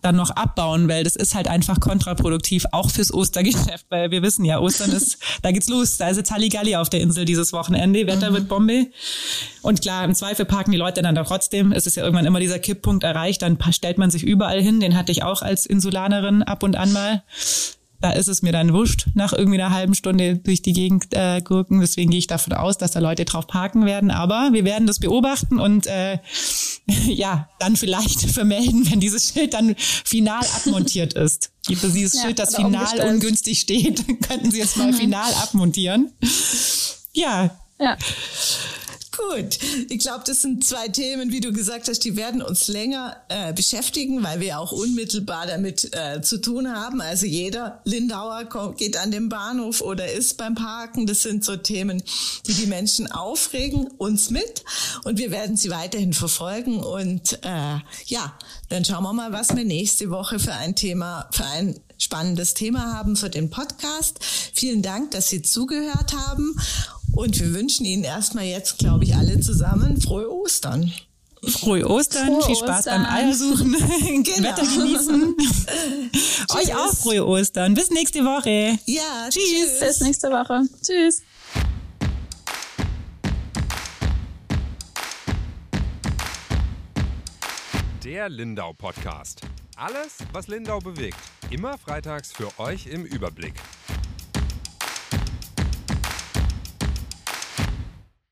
dann 0.00 0.16
noch 0.16 0.30
abbauen, 0.30 0.88
weil 0.88 1.04
das 1.04 1.14
ist 1.14 1.34
halt 1.34 1.46
einfach 1.46 1.78
kontraproduktiv, 1.78 2.64
auch 2.72 2.88
fürs 2.88 3.12
Ostergeschäft, 3.12 3.84
weil 3.90 4.10
wir 4.10 4.22
wissen 4.22 4.46
ja, 4.46 4.58
Ostern 4.58 4.92
ist, 4.92 5.18
da 5.42 5.52
geht's 5.52 5.68
los, 5.68 5.98
da 5.98 6.08
ist 6.08 6.16
jetzt 6.16 6.30
Halligalli 6.30 6.74
auf 6.76 6.88
der 6.88 7.02
Insel 7.02 7.26
dieses 7.26 7.52
Wochenende, 7.52 8.06
Wetter 8.06 8.30
mhm. 8.30 8.34
wird 8.34 8.48
Bombe. 8.48 8.86
Und 9.60 9.82
klar, 9.82 10.06
im 10.06 10.14
Zweifel 10.14 10.46
parken 10.46 10.72
die 10.72 10.78
Leute 10.78 11.02
dann 11.02 11.14
doch 11.14 11.26
trotzdem, 11.26 11.70
es 11.70 11.86
ist 11.86 11.96
ja 11.96 12.02
irgendwann 12.02 12.24
immer 12.24 12.40
dieser 12.40 12.58
Kipppunkt 12.58 13.04
erreicht, 13.04 13.42
dann 13.42 13.58
stellt 13.70 13.98
man 13.98 14.10
sich 14.10 14.22
überall 14.22 14.62
hin, 14.62 14.80
den 14.80 14.96
hatte 14.96 15.12
ich 15.12 15.22
auch 15.22 15.42
als 15.42 15.66
Insulanerin 15.66 16.42
ab 16.42 16.62
und 16.62 16.76
an 16.76 16.94
mal 16.94 17.22
da 18.02 18.10
ist 18.10 18.28
es 18.28 18.42
mir 18.42 18.52
dann 18.52 18.72
wurscht, 18.72 19.06
nach 19.14 19.32
irgendwie 19.32 19.60
einer 19.60 19.72
halben 19.72 19.94
Stunde 19.94 20.36
durch 20.36 20.60
die 20.60 20.72
Gegend 20.72 21.06
äh, 21.12 21.40
gurken. 21.40 21.80
Deswegen 21.80 22.10
gehe 22.10 22.18
ich 22.18 22.26
davon 22.26 22.52
aus, 22.52 22.76
dass 22.76 22.90
da 22.90 23.00
Leute 23.00 23.24
drauf 23.24 23.46
parken 23.46 23.86
werden. 23.86 24.10
Aber 24.10 24.50
wir 24.52 24.64
werden 24.64 24.88
das 24.88 24.98
beobachten 24.98 25.60
und 25.60 25.86
äh, 25.86 26.18
ja, 27.06 27.48
dann 27.60 27.76
vielleicht 27.76 28.20
vermelden, 28.30 28.90
wenn 28.90 28.98
dieses 28.98 29.28
Schild 29.28 29.54
dann 29.54 29.76
final 29.76 30.44
abmontiert 30.56 31.14
ist. 31.14 31.52
Gibt 31.66 31.84
es 31.84 31.92
dieses 31.92 32.14
ja, 32.14 32.22
Schild, 32.22 32.40
das 32.40 32.56
final 32.56 33.00
ungünstig 33.08 33.60
steht, 33.60 34.04
könnten 34.28 34.50
Sie 34.50 34.58
jetzt 34.58 34.76
mal 34.76 34.92
final 34.92 35.32
abmontieren. 35.34 36.12
Ja. 37.12 37.56
Ja. 37.78 37.96
Gut, 39.14 39.58
ich 39.90 39.98
glaube, 39.98 40.24
das 40.26 40.40
sind 40.40 40.64
zwei 40.64 40.88
Themen, 40.88 41.32
wie 41.32 41.40
du 41.40 41.52
gesagt 41.52 41.86
hast, 41.88 42.00
die 42.00 42.16
werden 42.16 42.40
uns 42.40 42.68
länger 42.68 43.16
äh, 43.28 43.52
beschäftigen, 43.52 44.22
weil 44.22 44.40
wir 44.40 44.58
auch 44.58 44.72
unmittelbar 44.72 45.46
damit 45.46 45.94
äh, 45.94 46.22
zu 46.22 46.40
tun 46.40 46.74
haben. 46.74 47.02
Also 47.02 47.26
jeder 47.26 47.82
Lindauer 47.84 48.44
kommt, 48.46 48.78
geht 48.78 48.96
an 48.96 49.10
den 49.10 49.28
Bahnhof 49.28 49.82
oder 49.82 50.10
ist 50.10 50.38
beim 50.38 50.54
Parken. 50.54 51.06
Das 51.06 51.22
sind 51.22 51.44
so 51.44 51.56
Themen, 51.56 52.02
die 52.46 52.54
die 52.54 52.66
Menschen 52.66 53.10
aufregen, 53.12 53.86
uns 53.98 54.30
mit. 54.30 54.64
Und 55.04 55.18
wir 55.18 55.30
werden 55.30 55.58
sie 55.58 55.68
weiterhin 55.68 56.14
verfolgen. 56.14 56.80
Und 56.80 57.34
äh, 57.42 57.80
ja, 58.06 58.38
dann 58.70 58.84
schauen 58.86 59.02
wir 59.02 59.12
mal, 59.12 59.32
was 59.32 59.54
wir 59.54 59.64
nächste 59.64 60.08
Woche 60.08 60.38
für 60.38 60.54
ein 60.54 60.74
Thema, 60.74 61.28
für 61.32 61.44
ein 61.44 61.78
spannendes 62.02 62.54
Thema 62.54 62.94
haben 62.94 63.16
für 63.16 63.30
den 63.30 63.50
Podcast. 63.50 64.18
Vielen 64.54 64.82
Dank, 64.82 65.12
dass 65.12 65.28
Sie 65.28 65.42
zugehört 65.42 66.12
haben. 66.12 66.56
Und 67.14 67.38
wir 67.38 67.52
wünschen 67.52 67.84
Ihnen 67.84 68.04
erstmal 68.04 68.44
jetzt, 68.44 68.78
glaube 68.78 69.04
ich, 69.04 69.14
alle 69.14 69.38
zusammen 69.40 70.00
frohe 70.00 70.30
Ostern. 70.30 70.90
Frohe 71.46 71.86
Ostern, 71.88 72.28
frohe 72.28 72.42
viel 72.44 72.56
Spaß 72.56 72.86
Ostern. 72.86 73.02
beim 73.02 73.12
Eiersuchen, 73.12 73.72
genau. 74.22 74.48
Wetter 74.48 74.62
genießen. 74.62 75.36
Euch 76.56 76.74
auch 76.74 76.94
frohe 76.94 77.26
Ostern. 77.26 77.74
Bis 77.74 77.90
nächste 77.90 78.20
Woche. 78.20 78.78
Ja, 78.86 79.28
tschüss. 79.28 79.42
tschüss. 79.42 79.80
Bis 79.80 80.00
nächste 80.00 80.28
Woche. 80.30 80.62
Tschüss. 80.82 81.22
Der 88.04 88.28
Lindau 88.28 88.72
Podcast. 88.72 89.42
Alles, 89.76 90.18
was 90.32 90.46
Lindau 90.46 90.78
bewegt. 90.78 91.18
Immer 91.50 91.76
freitags 91.76 92.32
für 92.32 92.48
euch 92.58 92.86
im 92.86 93.04
Überblick. 93.04 93.54